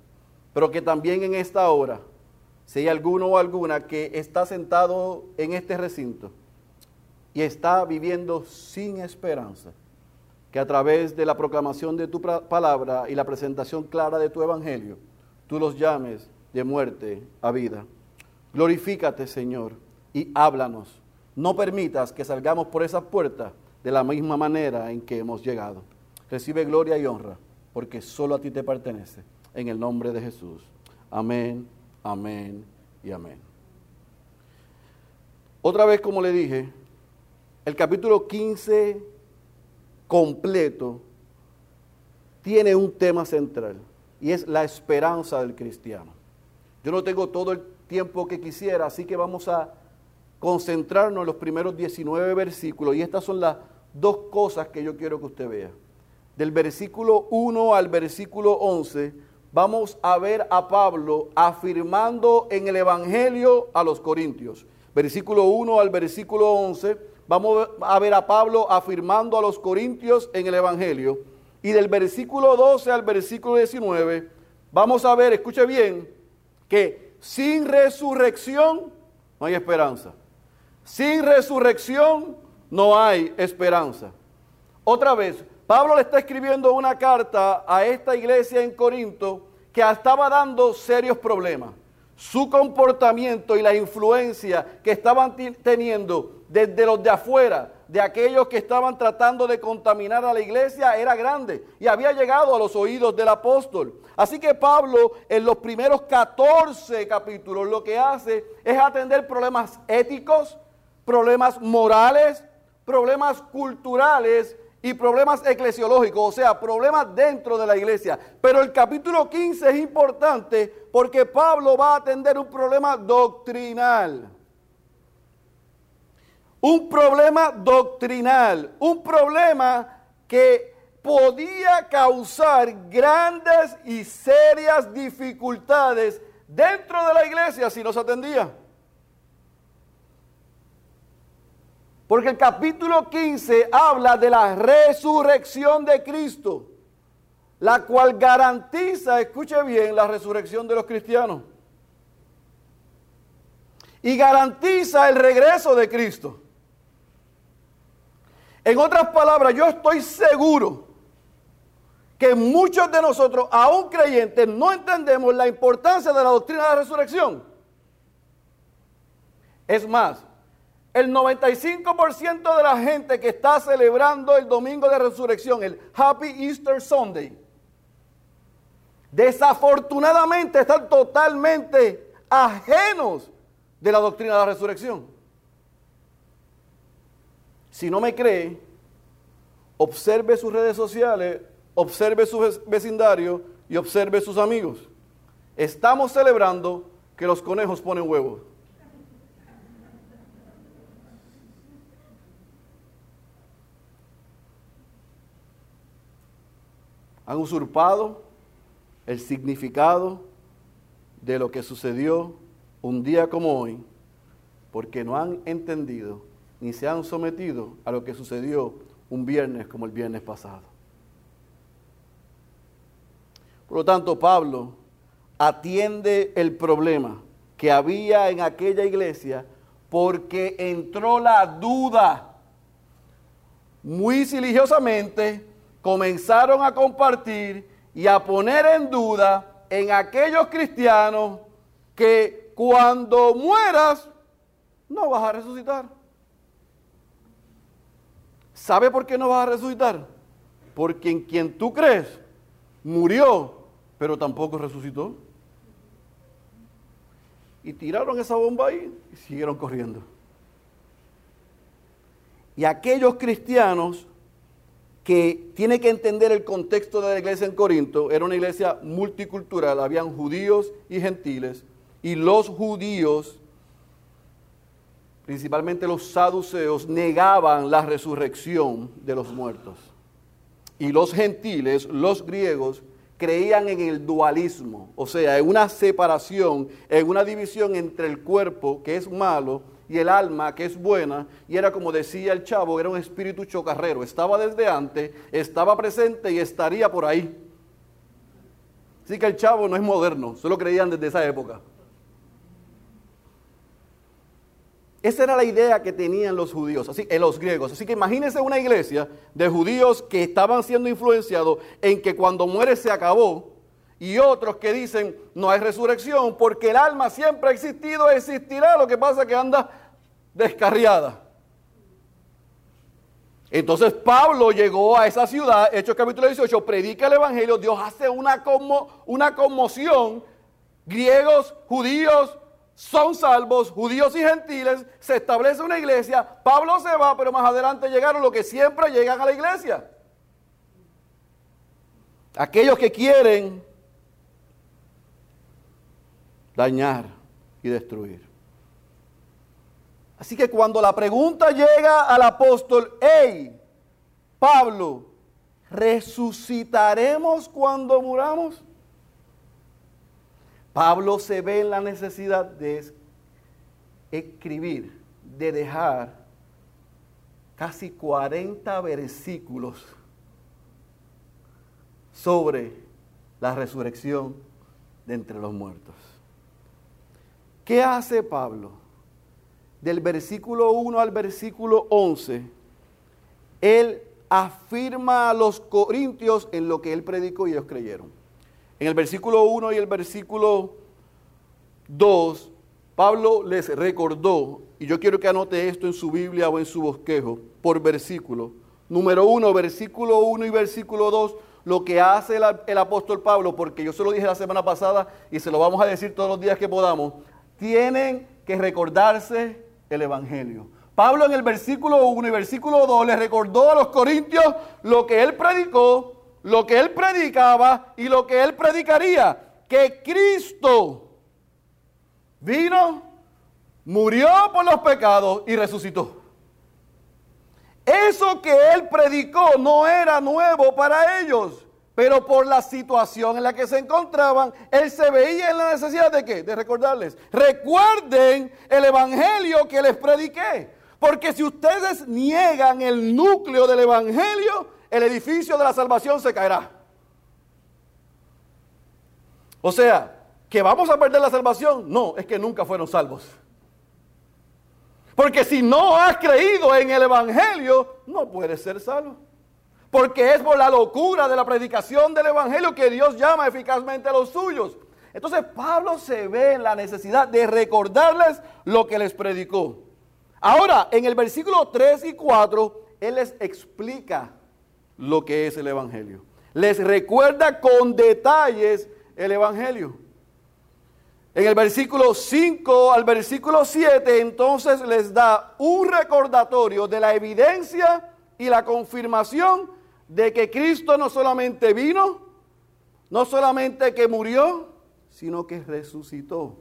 pero 0.54 0.70
que 0.70 0.82
también 0.82 1.24
en 1.24 1.36
esta 1.36 1.70
hora, 1.70 2.02
si 2.66 2.80
hay 2.80 2.88
alguno 2.88 3.28
o 3.28 3.38
alguna 3.38 3.88
que 3.88 4.12
está 4.16 4.46
sentado 4.46 5.24
en 5.38 5.54
este 5.54 5.78
recinto 5.78 6.32
y 7.34 7.42
está 7.42 7.86
viviendo 7.86 8.44
sin 8.44 9.00
esperanza, 9.00 9.72
que 10.53 10.60
a 10.60 10.67
través 10.67 11.15
de 11.15 11.25
la 11.25 11.36
proclamación 11.36 11.98
de 11.98 12.07
tu 12.07 12.22
palabra 12.22 13.10
y 13.10 13.15
la 13.15 13.25
presentación 13.25 13.86
clara 13.86 14.19
de 14.19 14.29
tu 14.29 14.43
evangelio, 14.43 15.00
tú 15.48 15.60
los 15.60 15.75
llames 15.75 16.29
de 16.53 16.63
muerte 16.63 17.24
a 17.41 17.51
vida. 17.51 17.88
Glorifícate, 18.53 19.25
Señor, 19.25 19.74
y 20.13 20.29
háblanos. 20.36 21.01
No 21.36 21.55
permitas 21.55 22.13
que 22.13 22.24
salgamos 22.24 22.67
por 22.67 22.83
esas 22.83 23.01
puertas 23.05 23.51
de 23.83 23.89
la 23.89 24.03
misma 24.03 24.38
manera 24.38 24.91
en 24.91 25.01
que 25.01 25.17
hemos 25.17 25.43
llegado. 25.43 25.81
Recibe 26.29 26.65
gloria 26.65 27.00
y 27.00 27.07
honra, 27.07 27.36
porque 27.74 28.00
solo 28.00 28.36
a 28.36 28.39
ti 28.39 28.51
te 28.51 28.63
pertenece. 28.63 29.24
En 29.55 29.69
el 29.69 29.79
nombre 29.79 30.12
de 30.12 30.22
Jesús. 30.22 30.62
Amén, 31.10 31.67
amén 32.03 32.63
y 33.03 33.10
amén. 33.10 33.39
Otra 35.63 35.86
vez, 35.86 36.00
como 36.00 36.22
le 36.22 36.31
dije, 36.31 36.72
el 37.65 37.75
capítulo 37.75 38.27
15 38.27 39.12
completo 40.07 41.01
tiene 42.41 42.75
un 42.75 42.91
tema 42.91 43.25
central 43.25 43.77
y 44.22 44.31
es 44.31 44.48
la 44.48 44.63
esperanza 44.63 45.39
del 45.41 45.55
cristiano. 45.55 46.12
Yo 46.83 46.91
no 46.91 47.03
tengo 47.03 47.29
todo 47.29 47.51
el 47.53 47.62
tiempo 47.88 48.27
que 48.27 48.39
quisiera, 48.39 48.86
así 48.86 49.05
que 49.05 49.15
vamos 49.15 49.48
a 49.48 49.74
concentrarnos 50.39 51.22
en 51.22 51.25
los 51.25 51.36
primeros 51.36 51.75
19 51.75 52.33
versículos 52.33 52.95
y 52.95 53.01
estas 53.01 53.24
son 53.24 53.39
las 53.39 53.57
dos 53.93 54.17
cosas 54.29 54.67
que 54.67 54.83
yo 54.83 54.98
quiero 54.98 55.19
que 55.19 55.25
usted 55.25 55.48
vea. 55.48 55.72
Del 56.36 56.51
versículo 56.51 57.27
1 57.29 57.75
al 57.75 57.88
versículo 57.88 58.53
11 58.53 59.13
vamos 59.53 59.98
a 60.01 60.17
ver 60.17 60.48
a 60.50 60.67
Pablo 60.67 61.29
afirmando 61.36 62.48
en 62.50 62.67
el 62.67 62.75
Evangelio 62.75 63.69
a 63.74 63.83
los 63.83 64.01
Corintios. 64.01 64.65
Versículo 64.93 65.45
1 65.45 65.79
al 65.79 65.89
versículo 65.89 66.51
11 66.53 67.12
Vamos 67.27 67.70
a 67.82 68.00
ver 68.00 68.13
a 68.13 68.25
Pablo 68.25 68.70
afirmando 68.70 69.38
a 69.38 69.42
los 69.42 69.58
corintios 69.58 70.30
en 70.34 70.48
el 70.48 70.56
Evangelio. 70.56 71.20
Y 71.62 71.72
del 71.72 71.88
versículo 71.88 72.56
12 72.58 72.92
al 72.92 73.03
versículo 73.03 73.56
19, 73.56 74.30
vamos 74.72 75.06
a 75.06 75.15
ver, 75.15 75.34
escuche 75.34 75.65
bien, 75.65 76.10
que 76.68 77.13
sin 77.20 77.65
resurrección 77.65 78.92
no 79.39 79.46
hay 79.46 79.53
esperanza. 79.53 80.13
Sin 80.84 81.24
resurrección 81.24 82.36
no 82.70 83.00
hay 83.00 83.34
esperanza. 83.38 84.12
Otra 84.84 85.15
vez, 85.15 85.46
Pablo 85.65 85.96
le 85.96 86.01
está 86.01 86.20
escribiendo 86.20 86.74
una 86.74 86.98
carta 86.98 87.63
a 87.65 87.86
esta 87.86 88.15
iglesia 88.15 88.62
en 88.62 88.72
Corinto 88.72 89.48
que 89.72 89.82
estaba 89.82 90.30
dando 90.30 90.74
serios 90.74 91.18
problemas. 91.18 91.72
Su 92.18 92.50
comportamiento 92.50 93.56
y 93.56 93.62
la 93.62 93.74
influencia 93.74 94.80
que 94.84 94.92
estaban 94.92 95.36
teniendo 95.63 96.42
desde 96.53 96.86
los 96.86 97.01
de 97.01 97.10
afuera, 97.10 97.74
de 97.88 98.00
aquellos 98.00 98.48
que 98.48 98.57
estaban 98.57 98.95
tratando 98.95 99.48
de 99.48 99.60
contaminar 99.60 100.24
a 100.24 100.31
la 100.31 100.39
iglesia, 100.39 100.95
era 100.98 101.15
grande 101.15 101.65
y 101.79 101.88
había 101.88 102.12
llegado 102.12 102.55
a 102.55 102.60
los 102.60 102.75
oídos 102.75 103.15
del 103.15 103.27
apóstol. 103.27 104.00
Así 104.15 104.38
que 104.38 104.53
Pablo 104.53 105.13
en 105.27 105.45
los 105.45 105.57
primeros 105.57 106.03
14 106.03 107.07
capítulos 107.07 107.67
lo 107.67 107.83
que 107.83 107.98
hace 107.98 108.45
es 108.63 108.79
atender 108.79 109.25
problemas 109.25 109.79
éticos, 109.88 110.55
problemas 111.03 111.60
morales, 111.60 112.43
problemas 112.86 113.41
culturales 113.41 114.55
y 114.83 114.93
problemas 114.93 115.43
eclesiológicos, 115.43 116.29
o 116.29 116.31
sea, 116.31 116.60
problemas 116.60 117.15
dentro 117.15 117.57
de 117.57 117.65
la 117.65 117.75
iglesia. 117.75 118.19
Pero 118.39 118.62
el 118.62 118.72
capítulo 118.72 119.27
15 119.27 119.72
es 119.72 119.75
importante 119.77 120.72
porque 120.91 121.25
Pablo 121.25 121.75
va 121.75 121.93
a 121.93 121.98
atender 121.98 122.38
un 122.38 122.45
problema 122.45 122.95
doctrinal 122.95 124.29
un 126.63 126.88
problema 126.88 127.51
doctrinal, 127.51 128.74
un 128.79 129.03
problema 129.03 129.98
que 130.25 130.74
podía 131.01 131.89
causar 131.89 132.89
grandes 132.89 133.75
y 133.84 134.05
serias 134.05 134.93
dificultades 134.93 136.22
dentro 136.48 137.05
de 137.05 137.13
la 137.15 137.25
iglesia 137.25 137.70
si 137.70 137.84
no 137.84 137.91
se 137.91 138.00
atendía. 138.00 138.50
Porque 142.08 142.29
el 142.29 142.38
capítulo 142.38 143.10
15 143.10 143.67
habla 143.70 144.15
de 144.15 144.29
la 144.29 144.55
resurrección 144.55 145.84
de 145.84 146.01
Cristo, 146.01 146.67
la 147.60 147.82
cual 147.82 148.17
garantiza, 148.17 149.20
escuche 149.20 149.62
bien, 149.63 149.98
la 149.98 150.08
resurrección 150.08 150.65
de 150.65 150.75
los 150.75 150.86
cristianos. 150.86 151.41
Y 154.01 154.15
garantiza 154.15 155.10
el 155.10 155.17
regreso 155.17 155.75
de 155.75 155.89
Cristo. 155.89 156.39
En 158.63 158.77
otras 158.77 159.10
palabras, 159.10 159.53
yo 159.53 159.67
estoy 159.67 160.01
seguro 160.01 160.88
que 162.17 162.34
muchos 162.36 162.89
de 162.91 163.01
nosotros, 163.01 163.50
aún 163.51 163.89
creyentes, 163.89 164.48
no 164.48 164.72
entendemos 164.72 165.34
la 165.36 165.48
importancia 165.48 166.13
de 166.13 166.24
la 166.24 166.29
doctrina 166.29 166.63
de 166.63 166.70
la 166.70 166.75
resurrección. 166.75 167.43
Es 169.67 169.88
más, 169.88 170.24
el 170.93 171.12
95% 171.12 172.58
de 172.58 172.63
la 172.63 172.77
gente 172.77 173.20
que 173.20 173.29
está 173.29 173.60
celebrando 173.60 174.38
el 174.38 174.48
domingo 174.48 174.88
de 174.88 175.00
resurrección, 175.00 175.63
el 175.63 175.82
Happy 175.93 176.27
Easter 176.46 176.79
Sunday, 176.79 177.38
desafortunadamente 179.12 180.60
están 180.60 180.88
totalmente 180.88 182.13
ajenos 182.29 183.29
de 183.82 183.91
la 183.91 184.00
doctrina 184.00 184.34
de 184.34 184.39
la 184.39 184.46
resurrección. 184.46 185.08
Si 187.74 187.89
no 187.89 188.00
me 188.00 188.13
cree, 188.13 188.56
observe 189.77 190.38
sus 190.38 190.53
redes 190.53 190.77
sociales, 190.77 191.42
observe 191.74 192.24
su 192.27 192.39
vecindario 192.68 193.42
y 193.68 193.77
observe 193.77 194.22
sus 194.22 194.38
amigos. 194.38 194.77
Estamos 195.58 196.12
celebrando 196.12 196.88
que 197.18 197.25
los 197.25 197.42
conejos 197.42 197.82
ponen 197.82 198.08
huevos. 198.08 198.42
Han 207.25 207.38
usurpado 207.38 208.22
el 209.08 209.20
significado 209.20 210.22
de 211.24 211.39
lo 211.39 211.50
que 211.50 211.63
sucedió 211.63 212.36
un 212.84 213.01
día 213.01 213.32
como 213.32 213.60
hoy 213.60 213.84
porque 214.72 215.03
no 215.03 215.18
han 215.18 215.42
entendido 215.46 216.33
ni 216.63 216.72
se 216.72 216.88
han 216.88 217.03
sometido 217.03 217.74
a 217.84 217.91
lo 217.91 218.05
que 218.05 218.13
sucedió 218.13 218.75
un 219.10 219.25
viernes 219.25 219.67
como 219.67 219.86
el 219.86 219.91
viernes 219.91 220.22
pasado. 220.22 220.62
Por 223.67 223.79
lo 223.79 223.84
tanto, 223.84 224.17
Pablo 224.17 224.74
atiende 225.38 226.32
el 226.38 226.55
problema 226.55 227.22
que 227.58 227.70
había 227.70 228.29
en 228.29 228.39
aquella 228.39 228.86
iglesia 228.86 229.46
porque 229.89 230.55
entró 230.58 231.20
la 231.20 231.46
duda. 231.46 232.34
Muy 233.84 234.24
siligiosamente 234.24 235.46
comenzaron 235.82 236.63
a 236.63 236.74
compartir 236.74 237.70
y 237.93 238.08
a 238.08 238.24
poner 238.24 238.65
en 238.67 238.89
duda 238.89 239.65
en 239.70 239.91
aquellos 239.91 240.48
cristianos 240.48 241.41
que 241.93 242.53
cuando 242.55 243.36
mueras 243.36 244.10
no 244.88 245.10
vas 245.10 245.24
a 245.24 245.32
resucitar. 245.34 246.02
¿Sabe 248.63 248.89
por 248.89 249.05
qué 249.05 249.17
no 249.17 249.27
vas 249.27 249.46
a 249.46 249.51
resucitar? 249.51 250.08
Porque 250.74 251.10
en 251.10 251.24
quien 251.24 251.51
tú 251.58 251.74
crees 251.74 252.08
murió, 252.82 253.55
pero 253.98 254.17
tampoco 254.17 254.58
resucitó. 254.58 255.15
Y 257.62 257.74
tiraron 257.74 258.17
esa 258.17 258.38
bomba 258.38 258.67
ahí 258.67 258.89
y 259.12 259.15
siguieron 259.17 259.58
corriendo. 259.58 260.01
Y 262.55 262.63
aquellos 262.63 263.15
cristianos 263.15 264.08
que 265.03 265.51
tienen 265.55 265.82
que 265.82 265.89
entender 265.89 266.32
el 266.32 266.46
contexto 266.46 267.01
de 267.01 267.15
la 267.15 267.20
iglesia 267.20 267.46
en 267.46 267.55
Corinto, 267.55 268.12
era 268.12 268.24
una 268.24 268.36
iglesia 268.36 268.79
multicultural, 268.82 269.82
habían 269.82 270.15
judíos 270.15 270.72
y 270.88 271.01
gentiles, 271.01 271.65
y 272.01 272.15
los 272.15 272.48
judíos 272.48 273.41
principalmente 275.25 275.88
los 275.88 276.03
saduceos, 276.03 276.88
negaban 276.88 277.72
la 277.72 277.82
resurrección 277.82 278.92
de 279.03 279.15
los 279.15 279.32
muertos. 279.32 279.77
Y 280.80 280.92
los 280.92 281.13
gentiles, 281.13 281.86
los 281.86 282.25
griegos, 282.25 282.82
creían 283.18 283.70
en 283.70 283.80
el 283.80 284.06
dualismo, 284.06 284.89
o 284.96 285.08
sea, 285.08 285.38
en 285.38 285.48
una 285.48 285.70
separación, 285.70 286.68
en 286.89 287.08
una 287.08 287.24
división 287.24 287.75
entre 287.75 288.08
el 288.08 288.20
cuerpo, 288.20 288.82
que 288.84 288.98
es 288.98 289.10
malo, 289.10 289.62
y 289.88 289.98
el 289.98 290.10
alma 290.10 290.56
que 290.56 290.65
es 290.65 290.77
buena, 290.77 291.27
y 291.48 291.56
era 291.56 291.72
como 291.72 291.92
decía 291.92 292.34
el 292.34 292.44
chavo, 292.44 292.80
era 292.80 292.89
un 292.89 292.98
espíritu 292.98 293.46
chocarrero, 293.46 294.03
estaba 294.03 294.38
desde 294.38 294.68
antes, 294.68 295.12
estaba 295.32 295.77
presente 295.77 296.32
y 296.32 296.39
estaría 296.39 296.92
por 296.92 297.06
ahí. 297.06 297.38
Así 299.06 299.20
que 299.20 299.25
el 299.25 299.36
chavo 299.36 299.68
no 299.68 299.75
es 299.75 299.82
moderno, 299.82 300.36
solo 300.36 300.58
creían 300.58 300.89
desde 300.89 301.08
esa 301.08 301.25
época. 301.25 301.62
Esa 305.03 305.24
era 305.25 305.36
la 305.36 305.43
idea 305.43 305.83
que 305.83 305.91
tenían 305.91 306.36
los 306.36 306.53
judíos, 306.53 306.88
así, 306.88 307.05
en 307.10 307.19
los 307.19 307.38
griegos. 307.38 307.74
Así 307.74 307.86
que 307.86 307.91
imagínense 307.91 308.39
una 308.39 308.57
iglesia 308.57 309.10
de 309.33 309.50
judíos 309.50 310.01
que 310.01 310.24
estaban 310.24 310.63
siendo 310.63 310.88
influenciados 310.88 311.60
en 311.81 312.01
que 312.01 312.15
cuando 312.15 312.48
muere 312.48 312.77
se 312.77 312.89
acabó, 312.89 313.51
y 314.00 314.17
otros 314.17 314.57
que 314.57 314.74
dicen 314.74 315.15
no 315.33 315.50
hay 315.50 315.62
resurrección 315.62 316.36
porque 316.38 316.72
el 316.72 316.75
alma 316.75 317.10
siempre 317.10 317.50
ha 317.50 317.53
existido, 317.53 318.10
existirá, 318.10 318.77
lo 318.77 318.88
que 318.88 318.98
pasa 318.98 319.22
es 319.22 319.27
que 319.27 319.36
anda 319.36 319.69
descarriada. 320.33 321.22
Entonces 323.50 323.93
Pablo 323.93 324.51
llegó 324.51 324.98
a 324.98 325.07
esa 325.07 325.27
ciudad, 325.27 325.74
Hechos 325.74 325.95
capítulo 325.95 326.27
18, 326.27 326.65
predica 326.65 327.07
el 327.07 327.13
Evangelio, 327.13 327.57
Dios 327.57 327.77
hace 327.81 328.10
una, 328.10 328.43
como, 328.43 329.03
una 329.05 329.36
conmoción, 329.36 330.24
griegos, 330.86 331.53
judíos, 331.67 332.38
son 332.75 333.13
salvos, 333.15 333.70
judíos 333.70 334.15
y 334.15 334.20
gentiles, 334.20 334.86
se 335.00 335.18
establece 335.18 335.62
una 335.62 335.77
iglesia, 335.77 336.27
Pablo 336.44 336.80
se 336.80 336.96
va, 336.96 337.15
pero 337.15 337.32
más 337.32 337.48
adelante 337.48 337.89
llegaron 337.89 338.22
los 338.22 338.32
que 338.32 338.44
siempre 338.44 338.92
llegan 338.92 339.22
a 339.22 339.25
la 339.25 339.32
iglesia. 339.32 339.89
Aquellos 342.36 342.77
que 342.77 342.92
quieren 342.92 343.63
dañar 346.56 347.06
y 347.62 347.70
destruir. 347.70 348.27
Así 350.18 350.36
que 350.36 350.50
cuando 350.50 350.82
la 350.82 350.96
pregunta 350.96 351.51
llega 351.51 352.03
al 352.03 352.22
apóstol, 352.22 352.98
hey, 353.01 353.60
Pablo, 354.39 355.06
¿resucitaremos 355.70 357.50
cuando 357.50 358.01
muramos? 358.01 358.63
Pablo 360.74 361.20
se 361.20 361.42
ve 361.42 361.62
en 361.62 361.70
la 361.70 361.80
necesidad 361.80 362.46
de 362.46 362.92
escribir, 364.12 365.00
de 365.38 365.51
dejar 365.51 366.24
casi 367.56 367.92
40 367.92 368.82
versículos 368.82 369.86
sobre 372.12 372.74
la 373.39 373.53
resurrección 373.53 374.36
de 375.06 375.13
entre 375.13 375.39
los 375.39 375.53
muertos. 375.53 375.96
¿Qué 377.63 377.84
hace 377.84 378.24
Pablo? 378.24 378.72
Del 379.82 380.00
versículo 380.00 380.72
1 380.72 381.00
al 381.00 381.12
versículo 381.12 381.88
11, 381.89 382.50
él 383.62 384.01
afirma 384.27 385.30
a 385.30 385.34
los 385.34 385.60
corintios 385.60 386.48
en 386.51 386.68
lo 386.68 386.82
que 386.82 386.94
él 386.94 387.03
predicó 387.03 387.48
y 387.48 387.51
ellos 387.51 387.65
creyeron. 387.68 388.23
En 388.80 388.88
el 388.88 388.94
versículo 388.94 389.44
1 389.44 389.74
y 389.74 389.75
el 389.77 389.86
versículo 389.86 390.74
2, 391.88 392.51
Pablo 392.96 393.44
les 393.44 393.70
recordó, 393.75 394.62
y 394.80 394.86
yo 394.86 395.00
quiero 395.00 395.20
que 395.20 395.27
anote 395.27 395.68
esto 395.68 395.88
en 395.88 395.94
su 395.94 396.12
Biblia 396.12 396.50
o 396.50 396.60
en 396.60 396.65
su 396.65 396.82
bosquejo, 396.82 397.39
por 397.62 397.80
versículo. 397.82 398.51
Número 398.89 399.25
1, 399.25 399.53
versículo 399.53 400.20
1 400.20 400.46
y 400.46 400.50
versículo 400.50 401.10
2, 401.10 401.36
lo 401.65 401.86
que 401.86 402.01
hace 402.01 402.36
el, 402.36 402.77
apóstol 402.77 403.22
Pablo, 403.22 403.56
porque 403.56 403.84
yo 403.84 403.94
se 403.94 404.03
lo 404.03 404.12
dije 404.12 404.25
la 404.25 404.36
semana 404.36 404.63
pasada 404.63 405.08
y 405.32 405.39
se 405.39 405.50
lo 405.50 405.60
vamos 405.60 405.82
a 405.82 405.86
decir 405.86 406.13
todos 406.13 406.30
los 406.30 406.39
días 406.39 406.58
que 406.58 406.68
podamos, 406.68 407.13
tienen 407.58 408.27
que 408.46 408.58
recordarse 408.58 409.65
el 409.89 410.01
Evangelio. 410.01 410.67
Pablo 410.93 411.26
en 411.26 411.32
el 411.32 411.41
versículo 411.41 412.06
1 412.08 412.28
y 412.28 412.32
versículo 412.32 412.86
2 412.86 413.08
le 413.08 413.15
recordó 413.15 413.71
a 413.71 413.76
los 413.76 413.88
corintios 413.88 414.43
lo 414.84 415.08
que 415.08 415.24
él 415.24 415.36
predicó 415.36 416.12
lo 416.43 416.67
que 416.67 416.79
él 416.79 416.91
predicaba 416.91 417.93
y 417.97 418.08
lo 418.10 418.27
que 418.27 418.41
él 418.43 418.53
predicaría, 418.53 419.38
que 419.67 420.01
Cristo 420.03 421.10
vino, 422.39 423.01
murió 423.86 424.29
por 424.53 424.65
los 424.65 424.79
pecados 424.82 425.43
y 425.47 425.56
resucitó. 425.56 426.21
Eso 427.86 428.41
que 428.41 428.56
él 428.73 428.88
predicó 428.88 429.58
no 429.58 429.88
era 429.88 430.21
nuevo 430.21 430.73
para 430.75 431.19
ellos, 431.19 431.65
pero 431.95 432.25
por 432.25 432.45
la 432.45 432.62
situación 432.62 433.38
en 433.38 433.43
la 433.43 433.53
que 433.53 433.67
se 433.67 433.77
encontraban, 433.77 434.53
él 434.71 434.89
se 434.89 435.10
veía 435.12 435.51
en 435.51 435.58
la 435.58 435.73
necesidad 435.73 436.12
de 436.12 436.23
qué? 436.23 436.43
De 436.43 436.56
recordarles. 436.56 437.17
Recuerden 437.32 438.51
el 438.69 438.86
evangelio 438.86 439.67
que 439.67 439.82
les 439.82 439.95
prediqué. 439.97 440.69
Porque 440.97 441.34
si 441.34 441.43
ustedes 441.43 442.08
niegan 442.08 442.82
el 442.82 443.13
núcleo 443.13 443.67
del 443.67 443.79
evangelio, 443.79 444.69
el 444.93 445.01
edificio 445.01 445.58
de 445.58 445.63
la 445.63 445.73
salvación 445.73 446.21
se 446.21 446.32
caerá. 446.32 446.69
O 449.60 449.71
sea, 449.71 450.19
que 450.47 450.62
vamos 450.62 450.88
a 450.88 450.99
perder 450.99 451.19
la 451.19 451.32
salvación, 451.32 451.89
no, 451.89 452.13
es 452.15 452.27
que 452.27 452.38
nunca 452.38 452.63
fueron 452.63 452.88
salvos. 452.88 453.27
Porque 455.15 455.43
si 455.43 455.63
no 455.63 455.95
has 455.95 456.17
creído 456.17 456.75
en 456.75 456.91
el 456.91 457.01
Evangelio, 457.01 458.01
no 458.06 458.29
puedes 458.29 458.62
ser 458.62 458.79
salvo. 458.79 459.15
Porque 459.89 460.36
es 460.36 460.43
por 460.43 460.60
la 460.60 460.69
locura 460.69 461.27
de 461.27 461.36
la 461.36 461.45
predicación 461.45 462.13
del 462.13 462.27
Evangelio 462.27 462.75
que 462.75 462.91
Dios 462.91 463.17
llama 463.17 463.47
eficazmente 463.47 464.10
a 464.10 464.12
los 464.12 464.29
suyos. 464.29 464.77
Entonces 465.12 465.43
Pablo 465.56 465.97
se 465.97 466.27
ve 466.27 466.53
en 466.53 466.62
la 466.62 466.75
necesidad 466.75 467.27
de 467.27 467.47
recordarles 467.47 468.39
lo 468.63 468.86
que 468.86 468.99
les 468.99 469.13
predicó. 469.13 469.79
Ahora, 470.39 470.88
en 470.91 471.06
el 471.06 471.15
versículo 471.15 471.69
3 471.69 472.06
y 472.06 472.13
4, 472.13 472.82
Él 472.99 473.15
les 473.15 473.36
explica 473.39 474.34
lo 475.04 475.26
que 475.26 475.48
es 475.48 475.58
el 475.58 475.68
Evangelio. 475.68 476.24
Les 476.54 476.78
recuerda 476.78 477.60
con 477.60 477.96
detalles 477.96 478.88
el 479.16 479.32
Evangelio. 479.32 479.98
En 481.36 481.48
el 481.48 481.56
versículo 481.56 482.13
5 482.13 482.94
al 482.94 483.04
versículo 483.04 483.66
7, 483.66 484.22
entonces 484.22 484.82
les 484.82 485.13
da 485.13 485.56
un 485.58 485.88
recordatorio 485.88 486.88
de 486.88 487.00
la 487.00 487.16
evidencia 487.16 488.12
y 488.38 488.50
la 488.50 488.63
confirmación 488.63 489.72
de 490.08 490.32
que 490.32 490.50
Cristo 490.50 490.96
no 490.98 491.10
solamente 491.10 491.74
vino, 491.74 492.22
no 493.10 493.26
solamente 493.26 493.94
que 493.94 494.08
murió, 494.08 494.70
sino 495.10 495.48
que 495.48 495.60
resucitó. 495.62 496.56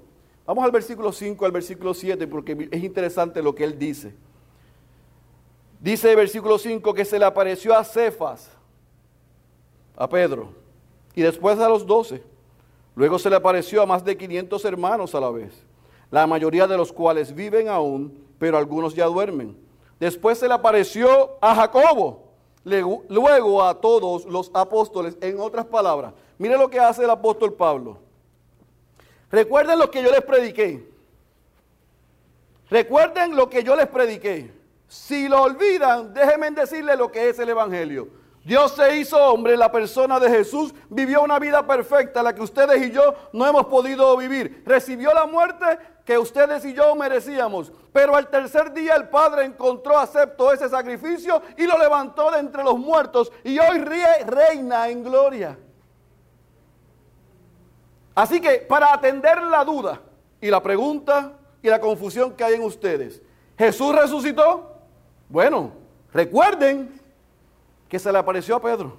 Vamos 0.46 0.64
al 0.64 0.70
versículo 0.70 1.12
5 1.12 1.44
al 1.44 1.52
versículo 1.52 1.92
7 1.92 2.26
porque 2.26 2.68
es 2.70 2.82
interesante 2.82 3.42
lo 3.42 3.54
que 3.54 3.64
él 3.64 3.78
dice. 3.78 4.14
Dice 5.82 6.10
el 6.10 6.16
versículo 6.16 6.58
5 6.58 6.94
que 6.94 7.04
se 7.04 7.18
le 7.18 7.24
apareció 7.24 7.76
a 7.76 7.82
Cefas, 7.82 8.48
a 9.96 10.08
Pedro, 10.08 10.50
y 11.12 11.22
después 11.22 11.58
a 11.58 11.68
los 11.68 11.84
doce. 11.84 12.22
Luego 12.94 13.18
se 13.18 13.28
le 13.28 13.34
apareció 13.34 13.82
a 13.82 13.86
más 13.86 14.04
de 14.04 14.16
500 14.16 14.64
hermanos 14.64 15.12
a 15.12 15.20
la 15.20 15.28
vez, 15.30 15.52
la 16.08 16.24
mayoría 16.24 16.68
de 16.68 16.76
los 16.76 16.92
cuales 16.92 17.34
viven 17.34 17.68
aún, 17.68 18.16
pero 18.38 18.56
algunos 18.56 18.94
ya 18.94 19.06
duermen. 19.06 19.56
Después 19.98 20.38
se 20.38 20.46
le 20.46 20.54
apareció 20.54 21.36
a 21.40 21.52
Jacobo, 21.56 22.28
luego 22.62 23.64
a 23.64 23.80
todos 23.80 24.24
los 24.26 24.52
apóstoles, 24.54 25.16
en 25.20 25.40
otras 25.40 25.66
palabras. 25.66 26.14
Mire 26.38 26.56
lo 26.56 26.70
que 26.70 26.78
hace 26.78 27.02
el 27.02 27.10
apóstol 27.10 27.54
Pablo. 27.54 27.98
Recuerden 29.32 29.80
lo 29.80 29.90
que 29.90 30.00
yo 30.00 30.12
les 30.12 30.22
prediqué. 30.22 30.88
Recuerden 32.70 33.34
lo 33.34 33.50
que 33.50 33.64
yo 33.64 33.74
les 33.74 33.88
prediqué. 33.88 34.61
Si 34.92 35.26
lo 35.26 35.40
olvidan, 35.40 36.12
déjenme 36.12 36.50
decirles 36.50 36.98
lo 36.98 37.10
que 37.10 37.30
es 37.30 37.38
el 37.38 37.48
Evangelio. 37.48 38.08
Dios 38.44 38.72
se 38.72 38.98
hizo 38.98 39.16
hombre, 39.16 39.56
la 39.56 39.72
persona 39.72 40.20
de 40.20 40.28
Jesús 40.28 40.74
vivió 40.90 41.22
una 41.22 41.38
vida 41.38 41.66
perfecta, 41.66 42.22
la 42.22 42.34
que 42.34 42.42
ustedes 42.42 42.88
y 42.88 42.90
yo 42.90 43.14
no 43.32 43.46
hemos 43.46 43.64
podido 43.68 44.14
vivir. 44.18 44.62
Recibió 44.66 45.14
la 45.14 45.24
muerte 45.24 45.64
que 46.04 46.18
ustedes 46.18 46.62
y 46.66 46.74
yo 46.74 46.94
merecíamos. 46.94 47.72
Pero 47.90 48.14
al 48.14 48.28
tercer 48.28 48.74
día 48.74 48.94
el 48.94 49.08
Padre 49.08 49.46
encontró, 49.46 49.96
aceptó 49.98 50.52
ese 50.52 50.68
sacrificio 50.68 51.40
y 51.56 51.66
lo 51.66 51.78
levantó 51.78 52.30
de 52.30 52.40
entre 52.40 52.62
los 52.62 52.78
muertos. 52.78 53.32
Y 53.44 53.58
hoy 53.58 53.78
reina 53.78 54.90
en 54.90 55.02
gloria. 55.02 55.58
Así 58.14 58.42
que 58.42 58.58
para 58.68 58.92
atender 58.92 59.42
la 59.42 59.64
duda 59.64 60.02
y 60.38 60.50
la 60.50 60.62
pregunta 60.62 61.32
y 61.62 61.68
la 61.70 61.80
confusión 61.80 62.36
que 62.36 62.44
hay 62.44 62.54
en 62.56 62.62
ustedes, 62.62 63.22
¿Jesús 63.56 63.94
resucitó? 63.94 64.71
Bueno, 65.32 65.72
recuerden 66.12 67.00
que 67.88 67.98
se 67.98 68.12
le 68.12 68.18
apareció 68.18 68.54
a 68.54 68.60
Pedro. 68.60 68.98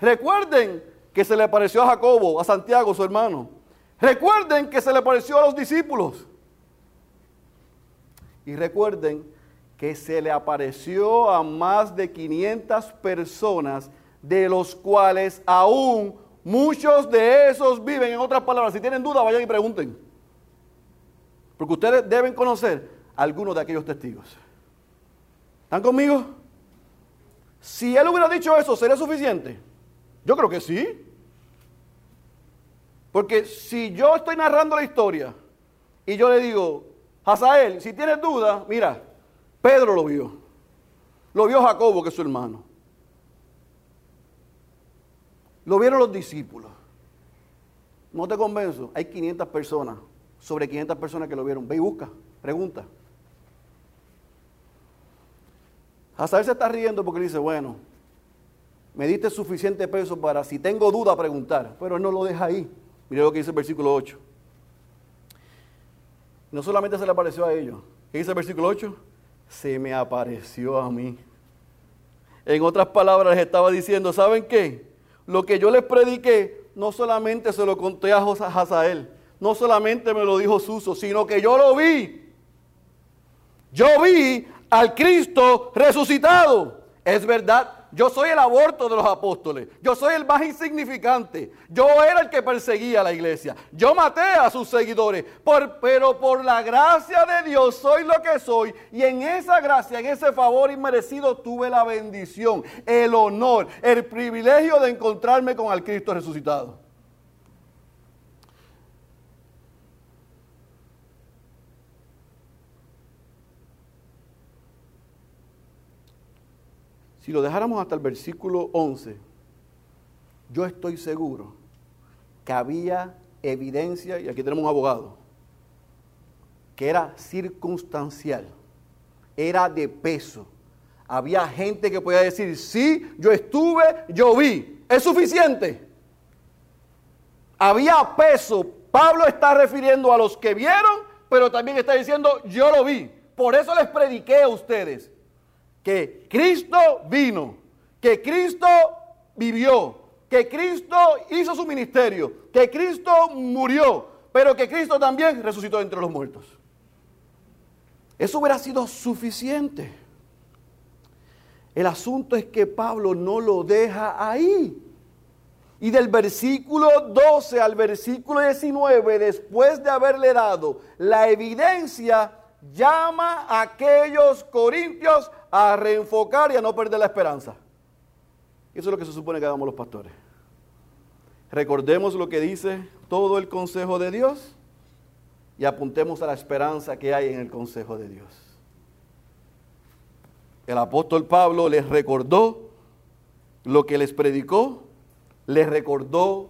Recuerden 0.00 0.80
que 1.12 1.24
se 1.24 1.36
le 1.36 1.42
apareció 1.42 1.82
a 1.82 1.88
Jacobo, 1.88 2.40
a 2.40 2.44
Santiago, 2.44 2.94
su 2.94 3.02
hermano. 3.02 3.50
Recuerden 4.00 4.70
que 4.70 4.80
se 4.80 4.92
le 4.92 5.00
apareció 5.00 5.36
a 5.36 5.46
los 5.46 5.56
discípulos. 5.56 6.24
Y 8.46 8.54
recuerden 8.54 9.24
que 9.76 9.96
se 9.96 10.22
le 10.22 10.30
apareció 10.30 11.28
a 11.28 11.42
más 11.42 11.96
de 11.96 12.12
500 12.12 12.84
personas, 13.02 13.90
de 14.22 14.48
los 14.48 14.76
cuales 14.76 15.42
aún 15.44 16.14
muchos 16.44 17.10
de 17.10 17.50
esos 17.50 17.84
viven. 17.84 18.12
En 18.12 18.20
otras 18.20 18.42
palabras, 18.42 18.74
si 18.74 18.80
tienen 18.80 19.02
duda, 19.02 19.22
vayan 19.22 19.42
y 19.42 19.46
pregunten. 19.46 19.98
Porque 21.56 21.72
ustedes 21.72 22.08
deben 22.08 22.32
conocer 22.32 22.88
algunos 23.16 23.56
de 23.56 23.60
aquellos 23.60 23.84
testigos. 23.84 24.38
¿Están 25.72 25.84
conmigo? 25.84 26.22
Si 27.58 27.96
él 27.96 28.06
hubiera 28.06 28.28
dicho 28.28 28.54
eso, 28.58 28.76
¿sería 28.76 28.94
suficiente? 28.94 29.58
Yo 30.22 30.36
creo 30.36 30.50
que 30.50 30.60
sí. 30.60 30.86
Porque 33.10 33.46
si 33.46 33.90
yo 33.94 34.14
estoy 34.14 34.36
narrando 34.36 34.76
la 34.76 34.84
historia 34.84 35.34
y 36.04 36.18
yo 36.18 36.28
le 36.28 36.40
digo, 36.40 36.84
Hazael, 37.24 37.80
si 37.80 37.94
tienes 37.94 38.20
duda, 38.20 38.66
mira, 38.68 39.02
Pedro 39.62 39.94
lo 39.94 40.04
vio. 40.04 40.36
Lo 41.32 41.46
vio 41.46 41.62
Jacobo, 41.62 42.02
que 42.02 42.10
es 42.10 42.14
su 42.14 42.20
hermano. 42.20 42.62
Lo 45.64 45.78
vieron 45.78 46.00
los 46.00 46.12
discípulos. 46.12 46.70
No 48.12 48.28
te 48.28 48.36
convenzo, 48.36 48.90
hay 48.92 49.06
500 49.06 49.48
personas, 49.48 49.96
sobre 50.38 50.68
500 50.68 50.98
personas 50.98 51.30
que 51.30 51.36
lo 51.36 51.44
vieron. 51.44 51.66
Ve 51.66 51.76
y 51.76 51.78
busca, 51.78 52.10
pregunta. 52.42 52.84
Hazael 56.16 56.44
se 56.44 56.52
está 56.52 56.68
riendo 56.68 57.04
porque 57.04 57.20
dice, 57.20 57.38
bueno, 57.38 57.76
me 58.94 59.06
diste 59.06 59.30
suficiente 59.30 59.88
peso 59.88 60.20
para, 60.20 60.44
si 60.44 60.58
tengo 60.58 60.90
duda, 60.92 61.16
preguntar. 61.16 61.76
Pero 61.80 61.96
él 61.96 62.02
no 62.02 62.10
lo 62.10 62.24
deja 62.24 62.44
ahí. 62.44 62.70
Mire 63.08 63.22
lo 63.22 63.32
que 63.32 63.38
dice 63.38 63.50
el 63.50 63.56
versículo 63.56 63.94
8. 63.94 64.18
No 66.50 66.62
solamente 66.62 66.98
se 66.98 67.04
le 67.04 67.10
apareció 67.10 67.46
a 67.46 67.52
ellos. 67.52 67.78
¿Qué 68.10 68.18
dice 68.18 68.30
el 68.30 68.34
versículo 68.34 68.68
8? 68.68 68.94
Se 69.48 69.78
me 69.78 69.94
apareció 69.94 70.78
a 70.78 70.90
mí. 70.90 71.18
En 72.44 72.62
otras 72.62 72.88
palabras, 72.88 73.34
les 73.34 73.46
estaba 73.46 73.70
diciendo, 73.70 74.12
¿saben 74.12 74.46
qué? 74.46 74.86
Lo 75.26 75.44
que 75.46 75.58
yo 75.58 75.70
les 75.70 75.82
prediqué, 75.82 76.66
no 76.74 76.92
solamente 76.92 77.52
se 77.52 77.64
lo 77.64 77.78
conté 77.78 78.12
a 78.12 78.18
Hazael, 78.18 79.08
no 79.40 79.54
solamente 79.54 80.12
me 80.12 80.24
lo 80.24 80.38
dijo 80.38 80.58
Suso, 80.58 80.94
sino 80.94 81.26
que 81.26 81.40
yo 81.40 81.56
lo 81.56 81.74
vi. 81.76 82.30
Yo 83.72 83.86
vi 84.02 84.46
al 84.72 84.94
Cristo 84.94 85.70
resucitado. 85.74 86.80
Es 87.04 87.26
verdad, 87.26 87.68
yo 87.90 88.08
soy 88.08 88.30
el 88.30 88.38
aborto 88.38 88.88
de 88.88 88.96
los 88.96 89.04
apóstoles. 89.04 89.68
Yo 89.82 89.94
soy 89.94 90.14
el 90.14 90.24
más 90.24 90.42
insignificante. 90.42 91.52
Yo 91.68 91.86
era 92.02 92.20
el 92.20 92.30
que 92.30 92.42
perseguía 92.42 93.02
a 93.02 93.04
la 93.04 93.12
iglesia. 93.12 93.54
Yo 93.70 93.94
maté 93.94 94.22
a 94.22 94.48
sus 94.48 94.68
seguidores. 94.68 95.26
pero 95.80 96.18
por 96.18 96.42
la 96.42 96.62
gracia 96.62 97.26
de 97.26 97.50
Dios 97.50 97.76
soy 97.76 98.04
lo 98.04 98.14
que 98.22 98.38
soy. 98.38 98.74
Y 98.90 99.02
en 99.02 99.20
esa 99.20 99.60
gracia, 99.60 100.00
en 100.00 100.06
ese 100.06 100.32
favor 100.32 100.70
inmerecido, 100.70 101.36
tuve 101.36 101.68
la 101.68 101.84
bendición, 101.84 102.64
el 102.86 103.14
honor, 103.14 103.66
el 103.82 104.06
privilegio 104.06 104.80
de 104.80 104.88
encontrarme 104.88 105.54
con 105.54 105.70
el 105.70 105.84
Cristo 105.84 106.14
resucitado. 106.14 106.78
Lo 117.32 117.40
dejáramos 117.40 117.80
hasta 117.80 117.94
el 117.94 118.00
versículo 118.02 118.68
11, 118.74 119.16
yo 120.52 120.66
estoy 120.66 120.98
seguro 120.98 121.54
que 122.44 122.52
había 122.52 123.14
evidencia, 123.42 124.20
y 124.20 124.28
aquí 124.28 124.42
tenemos 124.42 124.62
un 124.62 124.68
abogado, 124.68 125.16
que 126.76 126.90
era 126.90 127.14
circunstancial, 127.16 128.46
era 129.34 129.66
de 129.70 129.88
peso. 129.88 130.46
Había 131.08 131.48
gente 131.48 131.90
que 131.90 132.02
podía 132.02 132.20
decir, 132.20 132.54
sí, 132.54 133.10
yo 133.18 133.32
estuve, 133.32 133.82
yo 134.08 134.36
vi, 134.36 134.84
es 134.86 135.02
suficiente. 135.02 135.88
Había 137.56 138.14
peso. 138.14 138.66
Pablo 138.90 139.26
está 139.26 139.54
refiriendo 139.54 140.12
a 140.12 140.18
los 140.18 140.36
que 140.36 140.52
vieron, 140.52 141.00
pero 141.30 141.50
también 141.50 141.78
está 141.78 141.94
diciendo, 141.94 142.42
yo 142.44 142.70
lo 142.70 142.84
vi. 142.84 143.10
Por 143.34 143.54
eso 143.54 143.74
les 143.74 143.86
prediqué 143.86 144.42
a 144.42 144.48
ustedes 144.48 145.10
que 145.82 146.26
Cristo 146.28 146.76
vino, 147.08 147.56
que 148.00 148.22
Cristo 148.22 148.66
vivió, 149.36 149.96
que 150.28 150.48
Cristo 150.48 150.96
hizo 151.30 151.54
su 151.54 151.66
ministerio, 151.66 152.50
que 152.52 152.70
Cristo 152.70 153.12
murió, 153.34 154.06
pero 154.32 154.54
que 154.56 154.68
Cristo 154.68 154.98
también 154.98 155.42
resucitó 155.42 155.80
entre 155.80 156.00
los 156.00 156.10
muertos. 156.10 156.46
Eso 158.18 158.38
hubiera 158.38 158.58
sido 158.58 158.86
suficiente. 158.86 159.92
El 161.74 161.86
asunto 161.86 162.36
es 162.36 162.44
que 162.46 162.66
Pablo 162.66 163.14
no 163.14 163.40
lo 163.40 163.64
deja 163.64 164.30
ahí. 164.30 164.78
Y 165.80 165.90
del 165.90 166.06
versículo 166.08 167.08
12 167.08 167.60
al 167.60 167.74
versículo 167.74 168.40
19, 168.40 169.18
después 169.18 169.82
de 169.82 169.90
haberle 169.90 170.32
dado 170.32 170.80
la 170.98 171.28
evidencia, 171.28 172.30
llama 172.72 173.46
a 173.48 173.62
aquellos 173.62 174.44
corintios 174.44 175.30
a 175.52 175.76
reenfocar 175.76 176.50
y 176.50 176.56
a 176.56 176.62
no 176.62 176.74
perder 176.74 176.98
la 176.98 177.06
esperanza. 177.06 177.54
Eso 178.74 178.88
es 178.88 178.92
lo 178.92 178.96
que 178.96 179.04
se 179.04 179.12
supone 179.12 179.38
que 179.38 179.44
hagamos 179.44 179.66
los 179.66 179.74
pastores. 179.74 180.10
Recordemos 181.50 182.14
lo 182.14 182.30
que 182.30 182.40
dice 182.40 182.88
todo 183.08 183.36
el 183.36 183.48
consejo 183.48 183.98
de 183.98 184.10
Dios 184.10 184.54
y 185.58 185.66
apuntemos 185.66 186.22
a 186.22 186.26
la 186.26 186.32
esperanza 186.32 186.98
que 186.98 187.14
hay 187.14 187.34
en 187.34 187.38
el 187.38 187.50
consejo 187.50 187.98
de 187.98 188.08
Dios. 188.08 188.26
El 190.66 190.78
apóstol 190.78 191.26
Pablo 191.26 191.68
les 191.68 191.86
recordó 191.86 192.70
lo 193.64 193.84
que 193.84 193.98
les 193.98 194.14
predicó, 194.14 194.84
les 195.46 195.68
recordó 195.68 196.48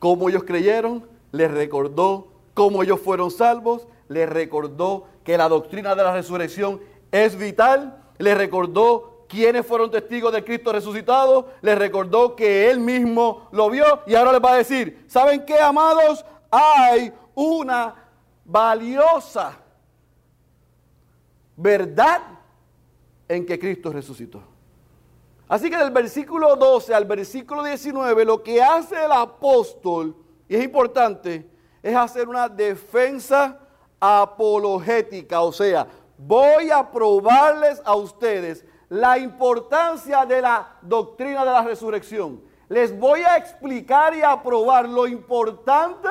cómo 0.00 0.28
ellos 0.28 0.42
creyeron, 0.42 1.06
les 1.30 1.50
recordó 1.50 2.26
cómo 2.54 2.82
ellos 2.82 3.00
fueron 3.00 3.30
salvos, 3.30 3.86
les 4.08 4.28
recordó 4.28 5.06
que 5.22 5.38
la 5.38 5.48
doctrina 5.48 5.94
de 5.94 6.02
la 6.02 6.12
resurrección 6.12 6.80
es 7.12 7.36
vital 7.36 8.01
le 8.22 8.36
recordó 8.36 9.26
quiénes 9.28 9.66
fueron 9.66 9.90
testigos 9.90 10.32
de 10.32 10.44
Cristo 10.44 10.72
resucitado, 10.72 11.48
le 11.60 11.74
recordó 11.74 12.36
que 12.36 12.70
él 12.70 12.78
mismo 12.78 13.48
lo 13.50 13.68
vio 13.68 13.84
y 14.06 14.14
ahora 14.14 14.30
les 14.32 14.40
va 14.40 14.52
a 14.52 14.58
decir, 14.58 15.04
¿saben 15.08 15.44
qué, 15.44 15.58
amados? 15.58 16.24
Hay 16.48 17.12
una 17.34 17.96
valiosa 18.44 19.58
verdad 21.56 22.20
en 23.26 23.44
que 23.44 23.58
Cristo 23.58 23.92
resucitó. 23.92 24.40
Así 25.48 25.68
que 25.68 25.76
del 25.76 25.90
versículo 25.90 26.54
12 26.54 26.94
al 26.94 27.04
versículo 27.04 27.64
19, 27.64 28.24
lo 28.24 28.40
que 28.40 28.62
hace 28.62 29.04
el 29.04 29.10
apóstol, 29.10 30.14
y 30.48 30.54
es 30.54 30.62
importante, 30.62 31.50
es 31.82 31.96
hacer 31.96 32.28
una 32.28 32.48
defensa 32.48 33.58
apologética, 33.98 35.40
o 35.42 35.50
sea, 35.50 35.88
voy 36.26 36.70
a 36.70 36.90
probarles 36.90 37.80
a 37.84 37.94
ustedes 37.96 38.64
la 38.88 39.18
importancia 39.18 40.24
de 40.26 40.42
la 40.42 40.76
doctrina 40.82 41.44
de 41.44 41.50
la 41.50 41.62
resurrección. 41.62 42.40
Les 42.68 42.96
voy 42.98 43.20
a 43.20 43.36
explicar 43.36 44.14
y 44.14 44.22
a 44.22 44.42
probar 44.42 44.88
lo 44.88 45.06
importante 45.06 46.08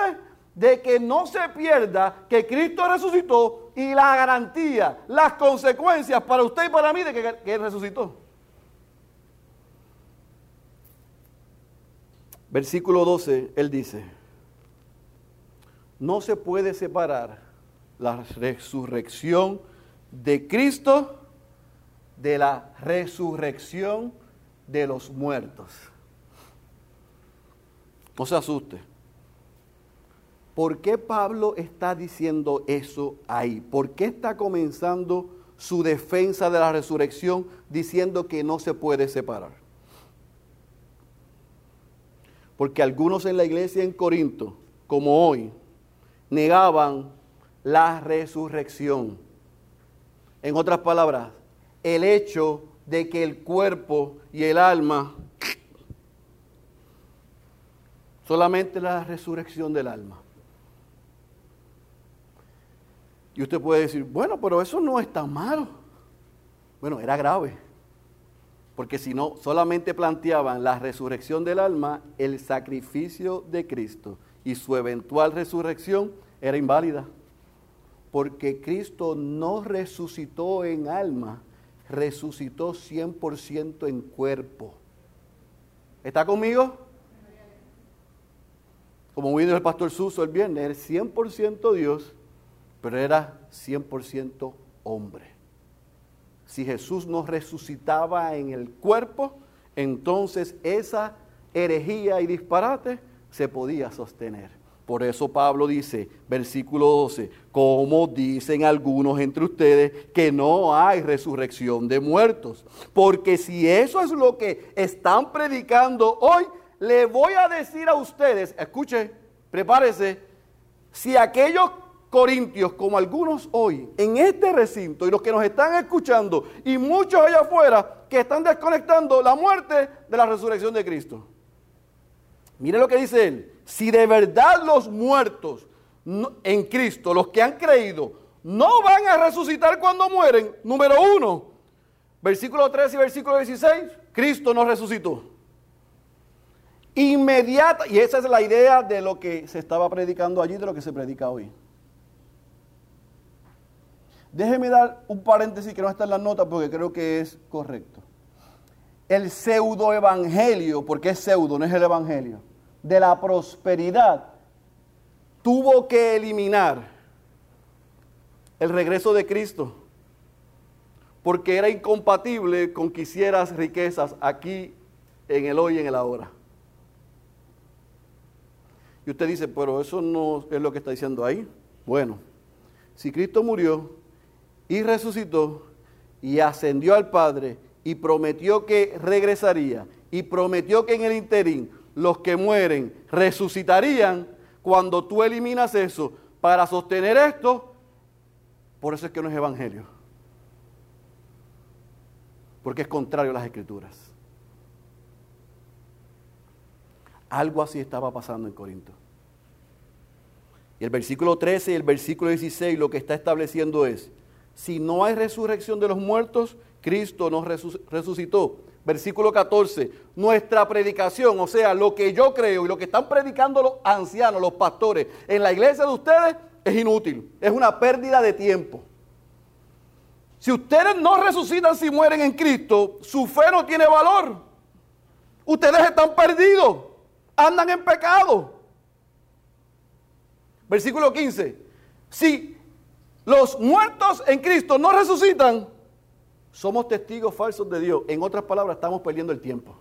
de 0.53 0.81
que 0.81 0.99
no 0.99 1.25
se 1.25 1.39
pierda 1.49 2.25
que 2.29 2.45
Cristo 2.45 2.87
resucitó 2.87 3.71
y 3.75 3.93
la 3.93 4.15
garantía, 4.15 4.99
las 5.07 5.33
consecuencias 5.33 6.21
para 6.23 6.43
usted 6.43 6.65
y 6.65 6.69
para 6.69 6.91
mí 6.91 7.03
de 7.03 7.13
que, 7.13 7.35
que 7.43 7.57
resucitó. 7.57 8.15
Versículo 12.49 13.05
12, 13.05 13.53
Él 13.55 13.69
dice, 13.69 14.03
no 15.99 16.19
se 16.19 16.35
puede 16.35 16.73
separar 16.73 17.39
la 17.97 18.23
resurrección 18.35 19.61
de 20.11 20.47
Cristo 20.47 21.19
de 22.17 22.37
la 22.37 22.73
resurrección 22.79 24.13
de 24.67 24.87
los 24.87 25.09
muertos. 25.09 25.71
No 28.17 28.25
se 28.25 28.35
asuste. 28.35 28.79
¿Por 30.53 30.79
qué 30.79 30.97
Pablo 30.97 31.55
está 31.55 31.95
diciendo 31.95 32.63
eso 32.67 33.15
ahí? 33.27 33.61
¿Por 33.61 33.91
qué 33.91 34.05
está 34.05 34.37
comenzando 34.37 35.29
su 35.57 35.81
defensa 35.81 36.49
de 36.49 36.59
la 36.59 36.71
resurrección 36.71 37.47
diciendo 37.69 38.27
que 38.27 38.43
no 38.43 38.59
se 38.59 38.73
puede 38.73 39.07
separar? 39.07 39.53
Porque 42.57 42.83
algunos 42.83 43.25
en 43.25 43.37
la 43.37 43.45
iglesia 43.45 43.83
en 43.83 43.91
Corinto, 43.91 44.55
como 44.85 45.27
hoy, 45.27 45.51
negaban 46.29 47.09
la 47.63 48.01
resurrección 48.01 49.17
en 50.41 50.55
otras 50.55 50.79
palabras, 50.79 51.29
el 51.83 52.03
hecho 52.03 52.63
de 52.85 53.09
que 53.09 53.23
el 53.23 53.39
cuerpo 53.39 54.17
y 54.33 54.43
el 54.43 54.57
alma, 54.57 55.15
solamente 58.27 58.79
la 58.79 59.03
resurrección 59.03 59.73
del 59.73 59.87
alma. 59.87 60.17
Y 63.33 63.43
usted 63.43 63.61
puede 63.61 63.81
decir, 63.81 64.03
bueno, 64.03 64.39
pero 64.39 64.61
eso 64.61 64.79
no 64.79 64.99
es 64.99 65.11
tan 65.11 65.31
malo. 65.31 65.67
Bueno, 66.81 66.99
era 66.99 67.15
grave. 67.15 67.57
Porque 68.75 68.97
si 68.97 69.13
no, 69.13 69.35
solamente 69.41 69.93
planteaban 69.93 70.63
la 70.63 70.79
resurrección 70.79 71.43
del 71.43 71.59
alma, 71.59 72.01
el 72.17 72.39
sacrificio 72.39 73.45
de 73.51 73.67
Cristo 73.67 74.17
y 74.43 74.55
su 74.55 74.75
eventual 74.75 75.31
resurrección 75.31 76.11
era 76.41 76.57
inválida. 76.57 77.05
Porque 78.11 78.59
Cristo 78.59 79.15
no 79.15 79.63
resucitó 79.63 80.65
en 80.65 80.87
alma, 80.87 81.41
resucitó 81.89 82.73
100% 82.73 83.87
en 83.87 84.01
cuerpo. 84.01 84.73
¿Está 86.03 86.25
conmigo? 86.25 86.77
Como 89.13 89.35
vino 89.35 89.55
el 89.55 89.61
pastor 89.61 89.91
Suso 89.91 90.23
el 90.23 90.29
viernes, 90.29 90.89
era 90.89 91.03
100% 91.03 91.73
Dios, 91.73 92.13
pero 92.81 92.97
era 92.97 93.39
100% 93.51 94.53
hombre. 94.83 95.31
Si 96.45 96.65
Jesús 96.65 97.07
no 97.07 97.25
resucitaba 97.25 98.35
en 98.35 98.49
el 98.49 98.69
cuerpo, 98.69 99.33
entonces 99.75 100.55
esa 100.63 101.15
herejía 101.53 102.21
y 102.21 102.27
disparate 102.27 102.99
se 103.29 103.47
podía 103.47 103.91
sostener. 103.91 104.60
Por 104.91 105.03
eso 105.03 105.29
Pablo 105.29 105.67
dice, 105.67 106.09
versículo 106.27 106.85
12, 106.85 107.31
como 107.53 108.07
dicen 108.07 108.65
algunos 108.65 109.17
entre 109.21 109.45
ustedes 109.45 110.07
que 110.13 110.33
no 110.33 110.75
hay 110.75 110.99
resurrección 110.99 111.87
de 111.87 112.01
muertos. 112.01 112.65
Porque 112.91 113.37
si 113.37 113.69
eso 113.69 114.01
es 114.01 114.11
lo 114.11 114.37
que 114.37 114.73
están 114.75 115.31
predicando 115.31 116.17
hoy, 116.19 116.43
le 116.77 117.05
voy 117.05 117.31
a 117.31 117.47
decir 117.47 117.87
a 117.87 117.93
ustedes, 117.93 118.53
escuche, 118.59 119.11
prepárese, 119.49 120.19
si 120.91 121.15
aquellos 121.15 121.71
corintios 122.09 122.73
como 122.73 122.97
algunos 122.97 123.47
hoy 123.53 123.87
en 123.95 124.17
este 124.17 124.51
recinto 124.51 125.07
y 125.07 125.11
los 125.11 125.21
que 125.21 125.31
nos 125.31 125.45
están 125.45 125.73
escuchando 125.75 126.49
y 126.65 126.77
muchos 126.77 127.21
allá 127.21 127.39
afuera 127.39 128.03
que 128.09 128.19
están 128.19 128.43
desconectando 128.43 129.21
la 129.21 129.35
muerte 129.35 129.87
de 130.09 130.17
la 130.17 130.25
resurrección 130.25 130.73
de 130.73 130.83
Cristo. 130.83 131.25
Mire 132.59 132.77
lo 132.77 132.89
que 132.89 132.97
dice 132.97 133.25
él. 133.25 133.50
Si 133.65 133.91
de 133.91 134.05
verdad 134.07 134.63
los 134.63 134.89
muertos 134.89 135.67
en 136.43 136.63
Cristo, 136.63 137.13
los 137.13 137.27
que 137.27 137.41
han 137.41 137.57
creído, 137.57 138.13
no 138.43 138.81
van 138.81 139.07
a 139.07 139.25
resucitar 139.25 139.79
cuando 139.79 140.09
mueren, 140.09 140.55
número 140.63 140.95
uno, 141.15 141.45
versículo 142.21 142.69
3 142.71 142.93
y 142.93 142.97
versículo 142.97 143.37
16, 143.37 143.73
Cristo 144.11 144.53
no 144.53 144.65
resucitó. 144.65 145.23
Inmediata, 146.95 147.87
y 147.87 147.99
esa 147.99 148.17
es 148.17 148.25
la 148.25 148.41
idea 148.41 148.81
de 148.83 149.01
lo 149.01 149.19
que 149.19 149.47
se 149.47 149.59
estaba 149.59 149.89
predicando 149.89 150.41
allí, 150.41 150.57
de 150.57 150.65
lo 150.65 150.73
que 150.73 150.81
se 150.81 150.91
predica 150.91 151.29
hoy. 151.29 151.49
Déjeme 154.33 154.69
dar 154.69 155.03
un 155.07 155.23
paréntesis 155.23 155.73
que 155.73 155.81
no 155.81 155.89
está 155.89 156.05
en 156.05 156.09
las 156.09 156.21
notas 156.21 156.47
porque 156.49 156.69
creo 156.69 156.91
que 156.91 157.19
es 157.19 157.37
correcto. 157.49 158.01
El 159.07 159.29
pseudo 159.29 159.93
evangelio, 159.93 160.85
porque 160.85 161.09
es 161.09 161.19
pseudo, 161.19 161.59
no 161.59 161.65
es 161.65 161.73
el 161.73 161.83
evangelio 161.83 162.50
de 162.83 162.99
la 162.99 163.19
prosperidad 163.19 164.25
tuvo 165.41 165.87
que 165.87 166.15
eliminar 166.15 166.89
el 168.59 168.69
regreso 168.69 169.13
de 169.13 169.25
Cristo, 169.25 169.73
porque 171.23 171.57
era 171.57 171.69
incompatible 171.69 172.73
con 172.73 172.91
que 172.91 173.01
hicieras 173.01 173.55
riquezas 173.55 174.15
aquí, 174.21 174.73
en 175.27 175.45
el 175.45 175.57
hoy 175.57 175.77
y 175.77 175.79
en 175.79 175.87
el 175.87 175.95
ahora. 175.95 176.29
Y 179.05 179.11
usted 179.11 179.27
dice, 179.27 179.47
pero 179.47 179.81
eso 179.81 180.01
no 180.01 180.45
es 180.51 180.61
lo 180.61 180.71
que 180.71 180.77
está 180.77 180.91
diciendo 180.91 181.25
ahí. 181.25 181.47
Bueno, 181.85 182.19
si 182.95 183.11
Cristo 183.11 183.41
murió 183.41 183.91
y 184.67 184.83
resucitó 184.83 185.65
y 186.21 186.39
ascendió 186.39 186.93
al 186.93 187.09
Padre 187.09 187.57
y 187.83 187.95
prometió 187.95 188.65
que 188.65 188.97
regresaría 189.01 189.87
y 190.11 190.21
prometió 190.23 190.85
que 190.85 190.95
en 190.95 191.03
el 191.03 191.13
interín 191.13 191.71
los 191.95 192.19
que 192.19 192.35
mueren 192.35 192.93
resucitarían 193.11 194.27
cuando 194.61 195.03
tú 195.03 195.23
eliminas 195.23 195.75
eso 195.75 196.13
para 196.39 196.65
sostener 196.67 197.17
esto. 197.17 197.73
Por 198.79 198.93
eso 198.93 199.05
es 199.05 199.11
que 199.11 199.21
no 199.21 199.29
es 199.29 199.35
evangelio. 199.35 199.83
Porque 202.63 202.83
es 202.83 202.87
contrario 202.87 203.31
a 203.31 203.33
las 203.35 203.45
escrituras. 203.45 204.11
Algo 207.29 207.61
así 207.61 207.79
estaba 207.79 208.11
pasando 208.11 208.47
en 208.47 208.53
Corinto. 208.53 208.91
Y 210.79 210.83
el 210.83 210.89
versículo 210.89 211.37
13 211.37 211.71
y 211.71 211.75
el 211.75 211.83
versículo 211.83 212.29
16 212.29 212.77
lo 212.77 212.89
que 212.89 212.97
está 212.97 213.13
estableciendo 213.13 213.85
es, 213.85 214.11
si 214.55 214.79
no 214.79 215.05
hay 215.05 215.15
resurrección 215.15 215.79
de 215.79 215.87
los 215.87 215.97
muertos, 215.97 216.57
Cristo 216.81 217.29
no 217.29 217.45
resucitó 217.45 218.57
versículo 218.83 219.31
14, 219.31 219.91
nuestra 220.15 220.67
predicación, 220.67 221.39
o 221.39 221.47
sea, 221.47 221.73
lo 221.73 221.93
que 221.93 222.13
yo 222.13 222.33
creo 222.33 222.65
y 222.65 222.67
lo 222.67 222.77
que 222.77 222.85
están 222.85 223.07
predicando 223.07 223.61
los 223.61 223.73
ancianos, 223.83 224.41
los 224.41 224.53
pastores 224.53 225.07
en 225.27 225.43
la 225.43 225.51
iglesia 225.51 225.85
de 225.85 225.91
ustedes 225.91 226.35
es 226.63 226.75
inútil, 226.75 227.31
es 227.39 227.51
una 227.51 227.79
pérdida 227.79 228.21
de 228.21 228.33
tiempo. 228.33 228.81
Si 230.39 230.51
ustedes 230.51 230.95
no 230.95 231.21
resucitan 231.23 231.75
si 231.75 231.91
mueren 231.91 232.21
en 232.21 232.31
Cristo, 232.31 232.97
su 233.01 233.27
fe 233.27 233.51
no 233.51 233.63
tiene 233.63 233.85
valor. 233.85 234.37
Ustedes 235.45 235.81
están 235.81 236.15
perdidos, 236.15 236.77
andan 237.35 237.69
en 237.69 237.85
pecado. 237.85 238.53
Versículo 240.67 241.13
15, 241.13 241.55
si 242.09 242.57
los 243.25 243.59
muertos 243.59 244.23
en 244.25 244.39
Cristo 244.39 244.79
no 244.79 244.91
resucitan, 244.91 245.67
somos 246.51 246.87
testigos 246.87 247.33
falsos 247.33 247.69
de 247.69 247.79
Dios. 247.79 248.03
En 248.07 248.21
otras 248.21 248.43
palabras, 248.43 248.75
estamos 248.75 249.01
perdiendo 249.01 249.31
el 249.31 249.39
tiempo. 249.39 249.75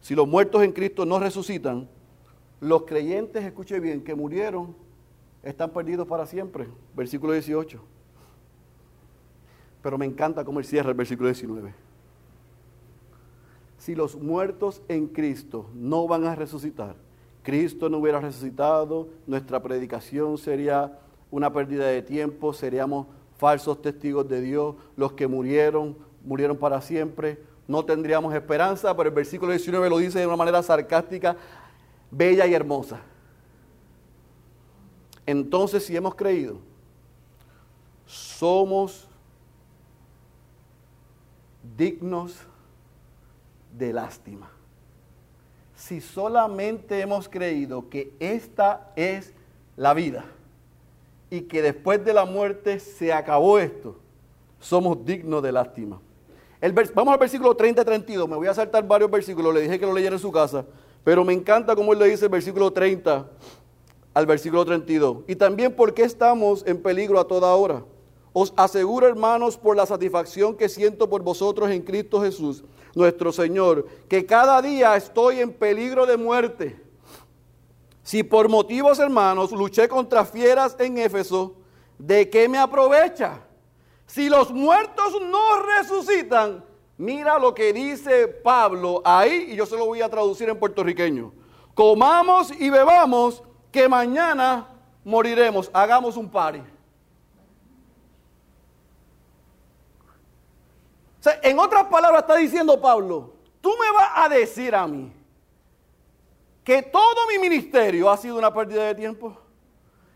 Si 0.00 0.14
los 0.14 0.28
muertos 0.28 0.62
en 0.62 0.72
Cristo 0.72 1.06
no 1.06 1.18
resucitan, 1.18 1.88
los 2.60 2.82
creyentes, 2.82 3.44
escuche 3.44 3.80
bien, 3.80 4.02
que 4.04 4.14
murieron, 4.14 4.76
están 5.42 5.70
perdidos 5.70 6.06
para 6.06 6.26
siempre. 6.26 6.68
Versículo 6.94 7.32
18. 7.32 7.80
Pero 9.82 9.98
me 9.98 10.06
encanta 10.06 10.44
cómo 10.44 10.60
él 10.60 10.64
cierra 10.64 10.90
el 10.90 10.96
versículo 10.96 11.28
19. 11.28 11.74
Si 13.78 13.94
los 13.94 14.16
muertos 14.16 14.82
en 14.88 15.08
Cristo 15.08 15.68
no 15.74 16.06
van 16.06 16.24
a 16.24 16.34
resucitar, 16.34 16.96
Cristo 17.42 17.90
no 17.90 17.98
hubiera 17.98 18.20
resucitado, 18.20 19.08
nuestra 19.26 19.62
predicación 19.62 20.38
sería 20.38 20.98
una 21.30 21.52
pérdida 21.52 21.86
de 21.86 22.00
tiempo, 22.00 22.54
seríamos 22.54 23.06
falsos 23.36 23.82
testigos 23.82 24.28
de 24.28 24.40
Dios, 24.40 24.76
los 24.96 25.12
que 25.12 25.26
murieron, 25.26 25.96
murieron 26.24 26.56
para 26.56 26.80
siempre, 26.80 27.42
no 27.66 27.84
tendríamos 27.84 28.34
esperanza, 28.34 28.96
pero 28.96 29.08
el 29.08 29.14
versículo 29.14 29.52
19 29.52 29.88
lo 29.90 29.98
dice 29.98 30.18
de 30.18 30.26
una 30.26 30.36
manera 30.36 30.62
sarcástica, 30.62 31.36
bella 32.10 32.46
y 32.46 32.54
hermosa. 32.54 33.00
Entonces, 35.26 35.84
si 35.84 35.96
hemos 35.96 36.14
creído, 36.14 36.58
somos 38.06 39.08
dignos 41.76 42.36
de 43.76 43.92
lástima. 43.92 44.50
Si 45.74 46.00
solamente 46.00 47.00
hemos 47.00 47.28
creído 47.28 47.88
que 47.88 48.14
esta 48.20 48.92
es 48.96 49.32
la 49.76 49.94
vida, 49.94 50.24
y 51.34 51.42
que 51.42 51.62
después 51.62 52.04
de 52.04 52.14
la 52.14 52.24
muerte 52.24 52.78
se 52.78 53.12
acabó 53.12 53.58
esto, 53.58 53.96
somos 54.60 55.04
dignos 55.04 55.42
de 55.42 55.50
lástima. 55.50 56.00
El 56.60 56.72
vamos 56.72 57.12
al 57.12 57.18
versículo 57.18 57.54
30 57.56 57.84
32. 57.84 58.28
Me 58.28 58.36
voy 58.36 58.46
a 58.46 58.54
saltar 58.54 58.86
varios 58.86 59.10
versículos. 59.10 59.52
Le 59.52 59.62
dije 59.62 59.78
que 59.78 59.84
lo 59.84 59.92
leyera 59.92 60.14
en 60.14 60.20
su 60.20 60.30
casa. 60.30 60.64
Pero 61.02 61.24
me 61.24 61.32
encanta 61.32 61.74
cómo 61.74 61.92
él 61.92 61.98
le 61.98 62.08
dice 62.08 62.26
el 62.26 62.30
versículo 62.30 62.72
30 62.72 63.28
al 64.14 64.26
versículo 64.26 64.64
32. 64.64 65.24
Y 65.26 65.34
también 65.34 65.74
porque 65.74 66.04
estamos 66.04 66.64
en 66.66 66.80
peligro 66.80 67.18
a 67.18 67.26
toda 67.26 67.52
hora. 67.54 67.84
Os 68.32 68.54
aseguro, 68.56 69.08
hermanos, 69.08 69.58
por 69.58 69.76
la 69.76 69.86
satisfacción 69.86 70.56
que 70.56 70.68
siento 70.68 71.10
por 71.10 71.22
vosotros 71.22 71.70
en 71.70 71.82
Cristo 71.82 72.22
Jesús, 72.22 72.64
nuestro 72.94 73.32
Señor, 73.32 73.86
que 74.08 74.24
cada 74.24 74.62
día 74.62 74.96
estoy 74.96 75.40
en 75.40 75.52
peligro 75.52 76.06
de 76.06 76.16
muerte. 76.16 76.83
Si 78.04 78.22
por 78.22 78.50
motivos, 78.50 78.98
hermanos, 78.98 79.50
luché 79.50 79.88
contra 79.88 80.26
fieras 80.26 80.76
en 80.78 80.98
Éfeso, 80.98 81.54
¿de 81.98 82.28
qué 82.28 82.50
me 82.50 82.58
aprovecha? 82.58 83.40
Si 84.06 84.28
los 84.28 84.52
muertos 84.52 85.22
no 85.22 85.62
resucitan, 85.62 86.62
mira 86.98 87.38
lo 87.38 87.54
que 87.54 87.72
dice 87.72 88.28
Pablo 88.28 89.00
ahí, 89.06 89.48
y 89.52 89.56
yo 89.56 89.64
se 89.64 89.78
lo 89.78 89.86
voy 89.86 90.02
a 90.02 90.10
traducir 90.10 90.50
en 90.50 90.58
puertorriqueño. 90.58 91.32
Comamos 91.72 92.52
y 92.52 92.68
bebamos, 92.68 93.42
que 93.72 93.88
mañana 93.88 94.68
moriremos. 95.02 95.70
Hagamos 95.72 96.18
un 96.18 96.28
pari. 96.30 96.62
en 101.40 101.58
otras 101.58 101.84
palabras 101.84 102.20
está 102.20 102.36
diciendo 102.36 102.78
Pablo, 102.78 103.32
tú 103.62 103.70
me 103.80 103.90
vas 103.96 104.10
a 104.14 104.28
decir 104.28 104.74
a 104.74 104.86
mí 104.86 105.10
que 106.64 106.82
todo 106.82 107.26
mi 107.28 107.38
ministerio 107.38 108.10
ha 108.10 108.16
sido 108.16 108.36
una 108.36 108.52
pérdida 108.52 108.84
de 108.86 108.94
tiempo. 108.94 109.36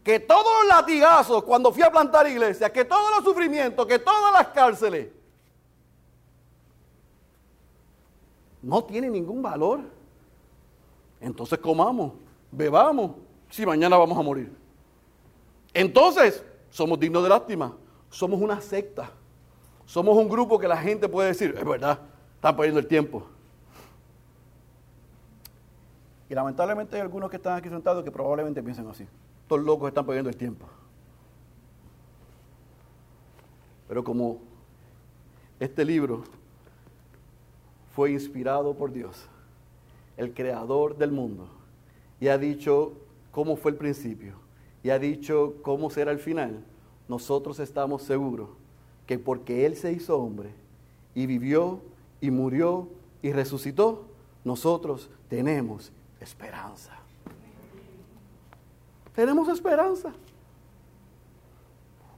Que 0.02 0.18
todos 0.18 0.46
los 0.62 0.68
latigazos 0.68 1.44
cuando 1.44 1.70
fui 1.70 1.82
a 1.82 1.90
plantar 1.90 2.26
iglesias, 2.26 2.70
que 2.70 2.84
todos 2.84 3.10
los 3.14 3.24
sufrimientos, 3.24 3.86
que 3.86 3.98
todas 3.98 4.32
las 4.32 4.48
cárceles, 4.48 5.10
no 8.62 8.82
tienen 8.82 9.12
ningún 9.12 9.42
valor. 9.42 9.80
Entonces 11.20 11.58
comamos, 11.58 12.12
bebamos, 12.50 13.12
si 13.50 13.66
mañana 13.66 13.96
vamos 13.96 14.18
a 14.18 14.22
morir. 14.22 14.52
entonces 15.74 16.42
somos 16.70 16.98
dignos 16.98 17.22
de 17.22 17.28
lástima. 17.28 17.76
Somos 18.10 18.40
una 18.40 18.60
secta. 18.60 19.10
Somos 19.84 20.16
un 20.16 20.28
grupo 20.28 20.58
que 20.58 20.68
la 20.68 20.76
gente 20.76 21.08
puede 21.08 21.28
decir, 21.28 21.54
es 21.56 21.64
verdad, 21.64 22.00
están 22.34 22.56
perdiendo 22.56 22.80
el 22.80 22.86
tiempo. 22.86 23.26
Y 26.28 26.34
lamentablemente 26.34 26.96
hay 26.96 27.02
algunos 27.02 27.30
que 27.30 27.36
están 27.36 27.56
aquí 27.56 27.68
sentados 27.68 28.04
que 28.04 28.10
probablemente 28.10 28.62
piensen 28.62 28.86
así. 28.88 29.06
Estos 29.42 29.62
locos 29.62 29.88
están 29.88 30.04
perdiendo 30.04 30.28
el 30.28 30.36
tiempo. 30.36 30.66
Pero 33.88 34.04
como 34.04 34.38
este 35.58 35.84
libro 35.84 36.24
fue 37.94 38.12
inspirado 38.12 38.74
por 38.74 38.92
Dios, 38.92 39.26
el 40.16 40.34
creador 40.34 40.96
del 40.96 41.10
mundo, 41.10 41.48
y 42.20 42.28
ha 42.28 42.36
dicho 42.36 42.92
cómo 43.32 43.56
fue 43.56 43.70
el 43.70 43.76
principio, 43.78 44.34
y 44.82 44.90
ha 44.90 44.98
dicho 44.98 45.54
cómo 45.62 45.88
será 45.90 46.12
el 46.12 46.18
final, 46.18 46.62
nosotros 47.08 47.58
estamos 47.58 48.02
seguros 48.02 48.50
que 49.06 49.18
porque 49.18 49.64
Él 49.64 49.74
se 49.74 49.92
hizo 49.92 50.18
hombre 50.18 50.50
y 51.14 51.24
vivió 51.24 51.80
y 52.20 52.30
murió 52.30 52.88
y 53.22 53.32
resucitó, 53.32 54.04
nosotros 54.44 55.08
tenemos 55.28 55.90
esperanza. 56.20 56.92
Tenemos 59.14 59.48
esperanza. 59.48 60.12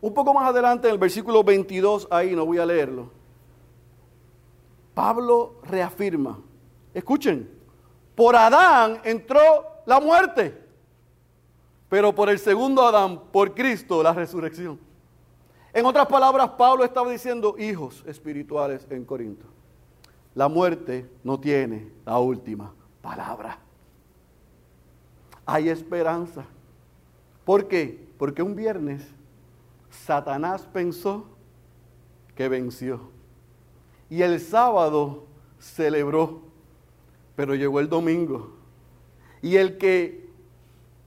Un 0.01 0.15
poco 0.15 0.33
más 0.33 0.49
adelante, 0.49 0.89
en 0.89 0.95
el 0.95 0.99
versículo 0.99 1.45
22, 1.45 2.09
ahí 2.11 2.35
no 2.35 2.47
voy 2.47 2.59
a 2.59 2.67
leerlo. 2.67 3.11
Pablo 4.95 5.57
reafirma, 5.65 6.39
escuchen, 6.93 7.51
por 8.15 8.37
Adán 8.37 9.01
entró 9.05 9.41
la 9.87 10.01
muerte, 10.01 10.59
pero 11.89 12.15
por 12.15 12.29
el 12.29 12.39
segundo 12.39 12.83
Adán, 12.83 13.21
por 13.33 13.55
Cristo, 13.55 14.03
la 14.03 14.13
resurrección. 14.13 14.79
En 15.73 15.87
otras 15.87 16.07
palabras, 16.07 16.51
Pablo 16.51 16.85
estaba 16.85 17.11
diciendo 17.11 17.55
hijos 17.59 18.03
espirituales 18.07 18.87
en 18.91 19.05
Corinto. 19.05 19.47
La 20.35 20.49
muerte 20.49 21.11
no 21.25 21.39
tiene 21.39 21.91
la 22.05 22.19
última 22.19 22.73
palabra. 23.01 23.59
Hay 25.53 25.69
esperanza. 25.69 26.45
¿Por 27.45 27.67
qué? 27.67 28.07
Porque 28.19 28.41
un 28.41 28.55
viernes 28.55 29.03
Satanás 29.91 30.63
pensó 30.73 31.25
que 32.37 32.49
venció. 32.49 33.01
Y 34.09 34.23
el 34.23 34.39
sábado 34.39 35.25
celebró, 35.59 36.43
pero 37.35 37.57
llegó 37.57 37.81
el 37.81 37.89
domingo. 37.89 38.53
Y 39.43 39.57
el 39.57 39.77
que 39.77 40.31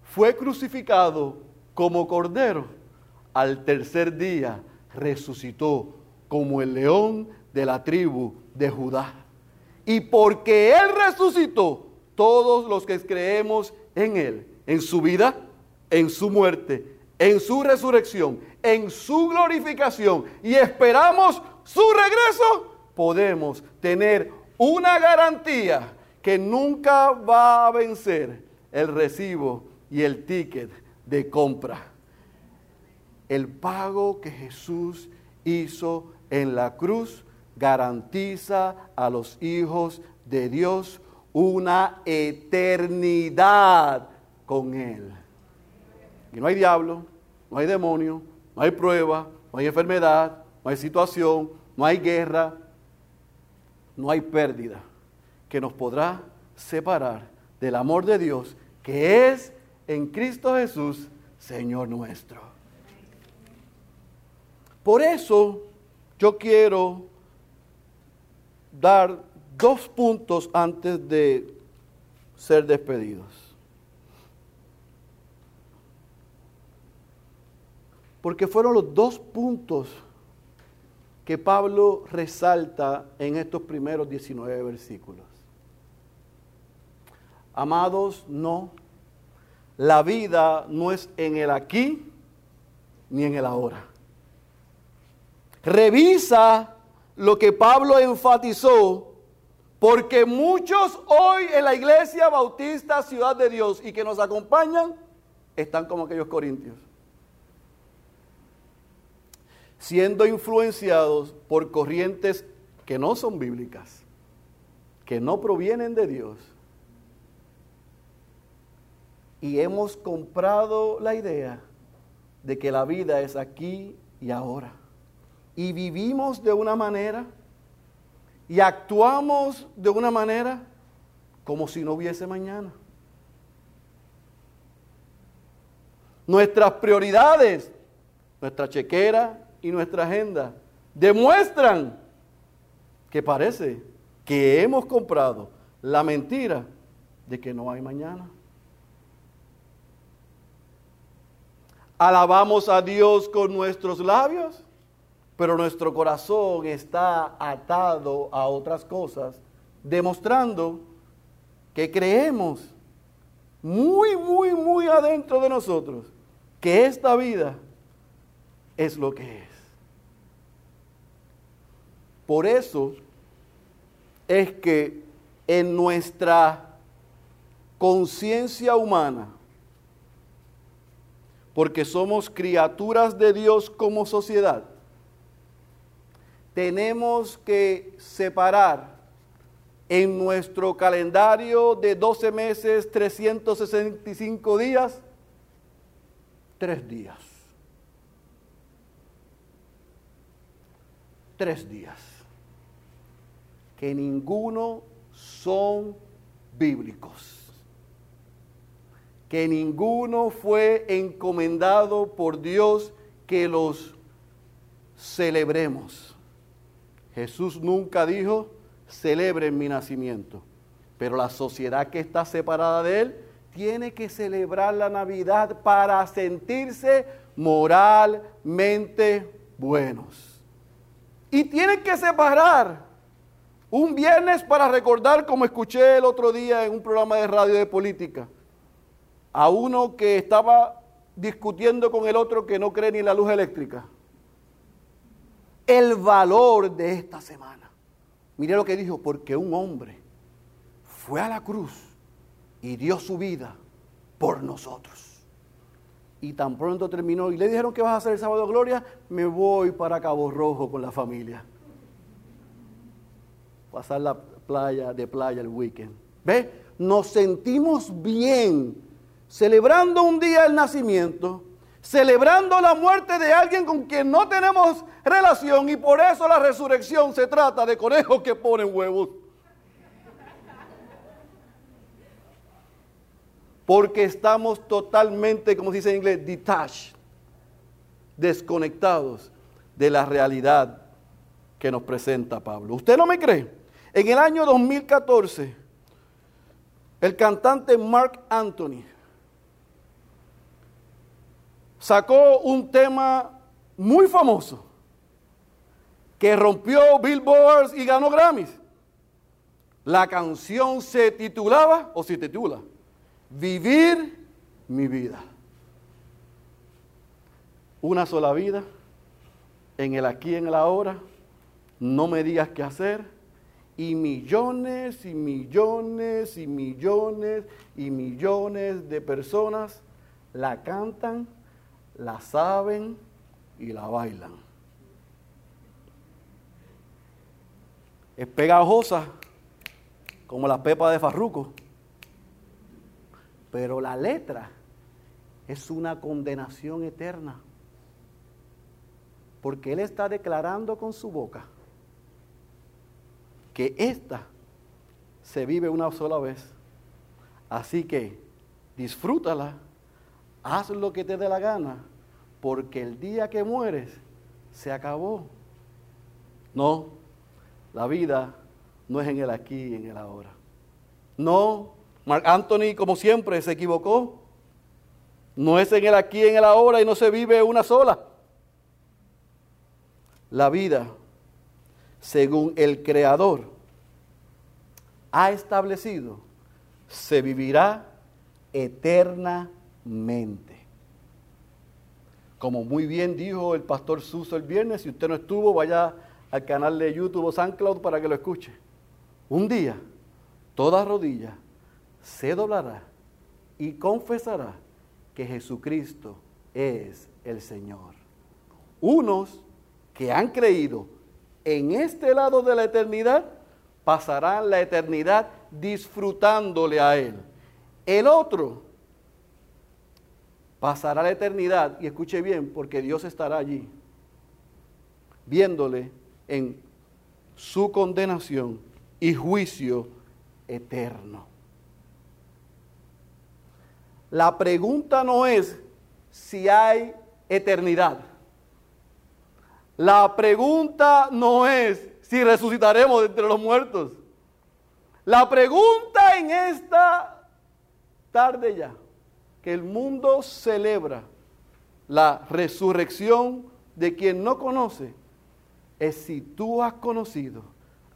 fue 0.03 0.35
crucificado 0.35 1.37
como 1.73 2.05
cordero, 2.05 2.65
al 3.33 3.63
tercer 3.63 4.17
día 4.17 4.61
resucitó 4.93 5.95
como 6.27 6.61
el 6.61 6.73
león 6.73 7.29
de 7.53 7.65
la 7.65 7.81
tribu 7.81 8.33
de 8.53 8.69
Judá. 8.69 9.13
Y 9.85 10.01
porque 10.01 10.73
Él 10.73 10.89
resucitó, 10.93 11.87
todos 12.15 12.67
los 12.67 12.85
que 12.85 12.99
creemos 12.99 13.73
en 13.95 14.17
Él, 14.17 14.47
en 14.65 14.81
su 14.81 15.01
vida, 15.01 15.35
en 15.89 16.09
su 16.09 16.29
muerte, 16.29 16.97
en 17.19 17.39
su 17.39 17.63
resurrección, 17.63 18.39
en 18.61 18.89
su 18.89 19.29
glorificación 19.29 20.25
y 20.41 20.55
esperamos 20.55 21.41
su 21.63 21.83
regreso, 21.91 22.75
podemos 22.95 23.63
tener 23.79 24.31
una 24.57 24.99
garantía 24.99 25.93
que 26.21 26.37
nunca 26.37 27.11
va 27.11 27.67
a 27.67 27.71
vencer 27.71 28.43
el 28.71 28.87
recibo 28.87 29.63
y 29.91 30.01
el 30.01 30.25
ticket 30.25 30.71
de 31.05 31.29
compra. 31.29 31.85
El 33.29 33.47
pago 33.47 34.19
que 34.21 34.31
Jesús 34.31 35.09
hizo 35.43 36.13
en 36.29 36.55
la 36.55 36.75
cruz 36.75 37.23
garantiza 37.55 38.75
a 38.95 39.09
los 39.09 39.37
hijos 39.41 40.01
de 40.25 40.49
Dios 40.49 41.01
una 41.33 42.01
eternidad 42.05 44.07
con 44.45 44.73
Él. 44.75 45.11
Y 46.31 46.39
no 46.39 46.47
hay 46.47 46.55
diablo, 46.55 47.05
no 47.51 47.57
hay 47.57 47.65
demonio, 47.65 48.21
no 48.55 48.61
hay 48.61 48.71
prueba, 48.71 49.27
no 49.51 49.59
hay 49.59 49.65
enfermedad, 49.65 50.37
no 50.63 50.69
hay 50.69 50.77
situación, 50.77 51.51
no 51.75 51.85
hay 51.85 51.97
guerra, 51.97 52.53
no 53.97 54.09
hay 54.09 54.21
pérdida 54.21 54.81
que 55.49 55.59
nos 55.59 55.73
podrá 55.73 56.21
separar 56.55 57.27
del 57.59 57.75
amor 57.75 58.05
de 58.05 58.17
Dios 58.17 58.55
que 58.83 59.29
es 59.29 59.53
en 59.87 60.07
Cristo 60.07 60.55
Jesús, 60.55 61.07
Señor 61.39 61.87
nuestro. 61.87 62.41
Por 64.83 65.01
eso 65.01 65.61
yo 66.19 66.37
quiero 66.37 67.05
dar 68.79 69.17
dos 69.57 69.87
puntos 69.89 70.49
antes 70.53 71.07
de 71.07 71.53
ser 72.35 72.65
despedidos. 72.65 73.53
porque 78.23 78.47
fueron 78.47 78.73
los 78.73 78.93
dos 78.93 79.19
puntos 79.19 79.89
que 81.25 81.37
Pablo 81.37 82.05
resalta 82.09 83.05
en 83.19 83.35
estos 83.35 83.63
primeros 83.63 84.09
19 84.09 84.63
versículos. 84.63 85.25
Amados, 87.53 88.23
no, 88.29 88.69
la 89.75 90.03
vida 90.03 90.65
no 90.69 90.93
es 90.93 91.09
en 91.17 91.35
el 91.35 91.51
aquí 91.51 92.09
ni 93.09 93.25
en 93.25 93.35
el 93.35 93.45
ahora. 93.45 93.87
Revisa 95.61 96.77
lo 97.17 97.37
que 97.37 97.51
Pablo 97.51 97.99
enfatizó, 97.99 99.12
porque 99.83 100.25
muchos 100.25 100.97
hoy 101.07 101.43
en 101.53 101.65
la 101.65 101.75
iglesia 101.75 102.29
bautista 102.29 103.03
Ciudad 103.03 103.35
de 103.35 103.49
Dios 103.49 103.81
y 103.83 103.91
que 103.91 104.05
nos 104.05 104.17
acompañan 104.17 104.95
están 105.57 105.87
como 105.87 106.05
aquellos 106.05 106.27
corintios 106.27 106.77
siendo 109.79 110.25
influenciados 110.25 111.35
por 111.49 111.69
corrientes 111.71 112.45
que 112.85 112.97
no 112.97 113.13
son 113.17 113.39
bíblicas, 113.39 114.03
que 115.03 115.19
no 115.19 115.41
provienen 115.41 115.95
de 115.95 116.07
Dios. 116.07 116.37
Y 119.41 119.59
hemos 119.59 119.97
comprado 119.97 121.01
la 121.01 121.13
idea 121.13 121.59
de 122.43 122.57
que 122.57 122.71
la 122.71 122.85
vida 122.85 123.19
es 123.19 123.35
aquí 123.35 123.97
y 124.21 124.31
ahora. 124.31 124.71
Y 125.57 125.73
vivimos 125.73 126.41
de 126.41 126.53
una 126.53 126.77
manera 126.77 127.25
y 128.53 128.59
actuamos 128.59 129.65
de 129.75 129.89
una 129.89 130.11
manera 130.11 130.61
como 131.43 131.67
si 131.67 131.83
no 131.83 131.93
hubiese 131.93 132.27
mañana. 132.27 132.71
Nuestras 136.27 136.73
prioridades, 136.73 137.71
nuestra 138.39 138.69
chequera, 138.69 139.43
y 139.59 139.71
nuestra 139.71 140.03
agenda 140.03 140.53
demuestran 140.93 141.99
que 143.09 143.23
parece 143.23 143.81
que 144.23 144.61
hemos 144.61 144.85
comprado 144.85 145.49
la 145.81 146.03
mentira 146.03 146.63
de 147.25 147.39
que 147.39 147.55
no 147.55 147.71
hay 147.71 147.81
mañana. 147.81 148.29
Alabamos 151.97 152.69
a 152.69 152.83
Dios 152.83 153.27
con 153.29 153.51
nuestros 153.51 153.99
labios, 153.99 154.63
pero 155.37 155.57
nuestro 155.57 155.93
corazón 155.93 156.65
está 156.65 157.35
atado 157.39 158.29
a 158.31 158.47
otras 158.47 158.85
cosas, 158.85 159.39
demostrando 159.83 160.79
que 161.73 161.89
creemos 161.89 162.61
muy, 163.61 164.15
muy, 164.17 164.53
muy 164.53 164.87
adentro 164.87 165.39
de 165.39 165.49
nosotros 165.49 166.05
que 166.59 166.85
esta 166.85 167.15
vida 167.15 167.57
es 168.77 168.97
lo 168.97 169.13
que 169.13 169.39
es. 169.39 169.49
Por 172.25 172.45
eso 172.45 172.93
es 174.27 174.51
que 174.53 175.03
en 175.47 175.75
nuestra 175.75 176.77
conciencia 177.77 178.75
humana, 178.75 179.27
porque 181.53 181.83
somos 181.83 182.29
criaturas 182.29 183.17
de 183.17 183.33
Dios 183.33 183.69
como 183.69 184.05
sociedad, 184.05 184.63
tenemos 186.53 187.37
que 187.37 187.95
separar 187.97 188.93
en 189.89 190.17
nuestro 190.17 190.75
calendario 190.75 191.75
de 191.75 191.95
12 191.95 192.31
meses, 192.31 192.91
365 192.91 194.57
días, 194.57 195.01
tres 196.57 196.87
días. 196.87 197.17
Tres 201.37 201.67
días 201.67 201.99
que 203.83 203.93
ninguno 203.93 204.81
son 205.11 205.93
bíblicos, 206.57 207.51
que 209.27 209.45
ninguno 209.47 210.29
fue 210.29 210.85
encomendado 210.87 212.07
por 212.15 212.41
Dios 212.41 212.93
que 213.27 213.49
los 213.49 213.93
celebremos. 214.95 216.12
Jesús 217.15 217.61
nunca 217.61 218.05
dijo, 218.05 218.49
celebren 218.87 219.57
mi 219.57 219.69
nacimiento. 219.69 220.41
Pero 220.97 221.15
la 221.15 221.29
sociedad 221.29 221.87
que 221.87 221.99
está 221.99 222.25
separada 222.25 222.83
de 222.83 223.01
él 223.01 223.15
tiene 223.53 223.93
que 223.93 224.09
celebrar 224.09 224.73
la 224.73 224.89
Navidad 224.89 225.61
para 225.61 226.05
sentirse 226.07 227.05
moralmente 227.35 229.29
buenos. 229.57 230.41
Y 231.29 231.43
tienen 231.43 231.81
que 231.83 231.97
separar 231.97 232.83
un 233.69 233.95
viernes 233.95 234.43
para 234.43 234.67
recordar, 234.67 235.25
como 235.25 235.45
escuché 235.45 235.97
el 235.97 236.05
otro 236.05 236.31
día 236.31 236.65
en 236.65 236.73
un 236.73 236.81
programa 236.81 237.15
de 237.17 237.27
radio 237.27 237.55
de 237.55 237.65
política, 237.65 238.27
a 239.31 239.49
uno 239.49 239.95
que 239.95 240.17
estaba 240.17 240.79
discutiendo 241.15 241.89
con 241.89 242.07
el 242.07 242.15
otro 242.15 242.45
que 242.45 242.59
no 242.59 242.71
cree 242.71 242.91
ni 242.91 242.99
en 242.99 243.05
la 243.05 243.15
luz 243.15 243.31
eléctrica. 243.31 243.85
El 245.65 245.95
valor 245.95 246.75
de 246.75 246.93
esta 246.93 247.21
semana. 247.21 247.69
Mire 248.37 248.55
lo 248.55 248.65
que 248.65 248.75
dijo, 248.75 248.97
porque 248.97 249.35
un 249.35 249.53
hombre 249.53 249.99
fue 250.85 251.21
a 251.21 251.29
la 251.29 251.41
cruz 251.41 251.71
y 252.61 252.75
dio 252.75 252.99
su 252.99 253.17
vida 253.17 253.55
por 254.17 254.43
nosotros. 254.43 255.23
Y 256.21 256.33
tan 256.33 256.57
pronto 256.57 256.89
terminó 256.89 257.31
y 257.31 257.37
le 257.37 257.47
dijeron 257.47 257.73
que 257.73 257.81
vas 257.81 257.93
a 257.93 257.97
hacer 257.97 258.13
el 258.13 258.19
sábado 258.19 258.47
gloria, 258.47 258.83
me 259.09 259.25
voy 259.25 259.71
para 259.71 259.99
Cabo 259.99 260.31
Rojo 260.31 260.71
con 260.71 260.81
la 260.81 260.91
familia 260.91 261.43
pasar 263.73 263.99
la 263.99 264.13
playa 264.13 264.93
de 264.93 265.07
playa 265.07 265.41
el 265.41 265.47
weekend. 265.47 265.91
¿Ve? 266.23 266.49
Nos 266.77 267.07
sentimos 267.07 267.91
bien 268.01 268.75
celebrando 269.27 270.03
un 270.03 270.19
día 270.19 270.45
el 270.45 270.53
nacimiento, 270.53 271.43
celebrando 271.83 272.61
la 272.61 272.73
muerte 272.73 273.19
de 273.19 273.33
alguien 273.33 273.65
con 273.65 273.83
quien 273.83 274.09
no 274.09 274.27
tenemos 274.27 274.83
relación 275.03 275.67
y 275.67 275.75
por 275.75 275.99
eso 275.99 276.27
la 276.27 276.39
resurrección 276.39 277.13
se 277.13 277.27
trata 277.27 277.65
de 277.65 277.77
conejos 277.77 278.23
que 278.23 278.33
ponen 278.33 278.73
huevos. 278.73 279.09
Porque 283.65 284.05
estamos 284.05 284.65
totalmente, 284.67 285.55
como 285.55 285.71
dice 285.71 285.89
en 285.89 285.97
inglés, 285.97 286.25
detached, 286.25 286.95
desconectados 288.15 289.31
de 289.75 289.89
la 289.89 290.05
realidad 290.05 290.81
que 291.59 291.69
nos 291.71 291.83
presenta 291.83 292.39
Pablo. 292.39 292.75
¿Usted 292.75 292.97
no 292.97 293.05
me 293.05 293.19
cree? 293.19 293.49
En 293.93 294.07
el 294.07 294.17
año 294.17 294.45
2014, 294.45 295.55
el 297.01 297.15
cantante 297.17 297.77
Mark 297.77 298.21
Anthony 298.29 298.83
sacó 301.83 302.39
un 302.39 302.71
tema 302.71 303.29
muy 303.75 304.07
famoso 304.07 304.63
que 306.17 306.33
rompió 306.33 306.79
billboards 306.97 307.73
y 307.73 307.83
ganó 307.83 308.09
Grammys. 308.09 308.57
La 309.83 310.07
canción 310.07 310.81
se 310.81 311.11
titulaba, 311.11 311.91
o 311.93 312.01
se 312.01 312.17
titula, 312.17 312.61
Vivir 313.29 314.17
mi 314.69 314.87
vida. 314.87 315.25
Una 317.81 318.05
sola 318.05 318.31
vida, 318.31 318.63
en 319.77 319.95
el 319.95 320.05
aquí, 320.05 320.35
en 320.35 320.47
el 320.47 320.55
ahora, 320.55 320.97
no 321.81 322.07
me 322.07 322.23
digas 322.23 322.47
qué 322.55 322.63
hacer, 322.63 323.03
y 323.75 323.93
millones 323.93 325.05
y 325.05 325.13
millones 325.13 326.37
y 326.37 326.47
millones 326.47 327.43
y 327.75 327.91
millones 327.91 328.87
de 328.87 329.01
personas 329.01 329.81
la 330.31 330.63
cantan, 330.63 331.27
la 331.95 332.19
saben 332.19 332.97
y 333.59 333.71
la 333.71 333.87
bailan. 333.87 334.33
Es 338.15 338.27
pegajosa 338.27 339.07
como 340.27 340.47
la 340.47 340.61
pepa 340.61 340.91
de 340.91 340.99
farruco, 340.99 341.53
pero 343.51 343.81
la 343.81 343.95
letra 343.95 344.51
es 345.47 345.69
una 345.69 345.99
condenación 345.99 346.83
eterna, 346.83 347.39
porque 349.41 349.73
Él 349.73 349.79
está 349.79 350.07
declarando 350.09 350.77
con 350.77 350.93
su 350.93 351.11
boca 351.11 351.45
que 353.53 353.75
esta 353.77 354.25
se 355.21 355.45
vive 355.45 355.69
una 355.69 355.91
sola 355.91 356.17
vez. 356.17 356.53
Así 357.49 357.83
que 357.83 358.19
disfrútala, 358.75 359.55
haz 360.43 360.69
lo 360.69 360.93
que 360.93 361.03
te 361.03 361.17
dé 361.17 361.29
la 361.29 361.39
gana, 361.39 361.83
porque 362.41 362.81
el 362.81 362.99
día 362.99 363.29
que 363.29 363.43
mueres 363.43 363.89
se 364.51 364.71
acabó. 364.71 365.25
No, 366.53 366.87
la 367.73 367.87
vida 367.87 368.35
no 368.87 369.01
es 369.01 369.07
en 369.07 369.19
el 369.19 369.29
aquí 369.29 369.55
y 369.55 369.75
en 369.75 369.89
el 369.89 369.97
ahora. 369.97 370.29
No, 371.17 371.69
Mark 372.05 372.23
Anthony, 372.27 372.75
como 372.75 372.95
siempre, 372.95 373.41
se 373.41 373.51
equivocó. 373.53 374.19
No 375.35 375.57
es 375.57 375.71
en 375.71 375.85
el 375.85 375.95
aquí 375.95 376.19
y 376.19 376.27
en 376.27 376.37
el 376.37 376.43
ahora 376.43 376.81
y 376.81 376.85
no 376.85 376.93
se 376.93 377.09
vive 377.09 377.41
una 377.41 377.63
sola. 377.63 377.99
La 380.29 380.49
vida 380.49 380.87
según 382.03 382.53
el 382.57 382.83
Creador 382.83 383.45
ha 385.11 385.31
establecido, 385.31 386.19
se 386.89 387.21
vivirá 387.21 387.85
eternamente. 388.51 389.62
Como 392.37 392.63
muy 392.63 392.85
bien 392.85 393.15
dijo 393.15 393.55
el 393.55 393.63
pastor 393.63 394.01
Suso 394.01 394.35
el 394.35 394.43
viernes, 394.43 394.81
si 394.81 394.89
usted 394.89 395.07
no 395.07 395.15
estuvo, 395.15 395.53
vaya 395.53 395.93
al 396.31 396.45
canal 396.45 396.77
de 396.79 396.93
YouTube 396.93 397.25
o 397.25 397.31
SoundCloud 397.31 397.79
para 397.81 398.01
que 398.01 398.07
lo 398.07 398.15
escuche. 398.15 398.51
Un 399.29 399.47
día, 399.47 399.79
toda 400.55 400.83
rodilla 400.83 401.37
se 402.01 402.35
doblará 402.35 402.83
y 403.57 403.73
confesará 403.73 404.55
que 405.13 405.25
Jesucristo 405.25 406.17
es 406.53 407.07
el 407.23 407.41
Señor. 407.41 407.93
Unos 408.81 409.41
que 409.93 410.11
han 410.11 410.29
creído 410.29 410.87
en 411.45 411.71
este 411.71 412.13
lado 412.13 412.41
de 412.41 412.55
la 412.55 412.63
eternidad 412.63 413.25
pasarán 413.83 414.49
la 414.49 414.61
eternidad 414.61 415.27
disfrutándole 415.51 416.79
a 416.79 416.97
Él. 416.97 417.15
El 417.85 418.07
otro 418.07 418.63
pasará 420.63 421.03
la 421.03 421.11
eternidad, 421.11 421.77
y 421.81 421.87
escuche 421.87 422.21
bien, 422.21 422.53
porque 422.53 422.81
Dios 422.81 423.03
estará 423.03 423.35
allí, 423.35 423.67
viéndole 425.25 425.91
en 426.25 426.57
su 427.35 427.69
condenación 427.69 428.61
y 428.97 429.13
juicio 429.13 429.89
eterno. 430.47 431.27
La 434.09 434.37
pregunta 434.37 435.03
no 435.03 435.25
es 435.25 435.59
si 436.09 436.47
hay 436.47 436.93
eternidad. 437.27 437.99
La 439.75 440.15
pregunta 440.15 441.09
no 441.11 441.45
es 441.45 441.89
si 442.03 442.23
resucitaremos 442.23 443.03
entre 443.03 443.27
los 443.27 443.37
muertos. 443.37 443.91
La 445.03 445.27
pregunta 445.27 446.17
en 446.17 446.31
esta 446.31 447.27
tarde 448.13 448.55
ya, 448.55 448.73
que 449.43 449.53
el 449.53 449.61
mundo 449.61 450.21
celebra 450.23 451.03
la 451.89 452.25
resurrección 452.29 453.43
de 453.75 453.93
quien 453.93 454.23
no 454.23 454.39
conoce, 454.39 454.93
es 455.79 455.95
si 455.95 456.21
tú 456.21 456.63
has 456.63 456.73
conocido 456.73 457.43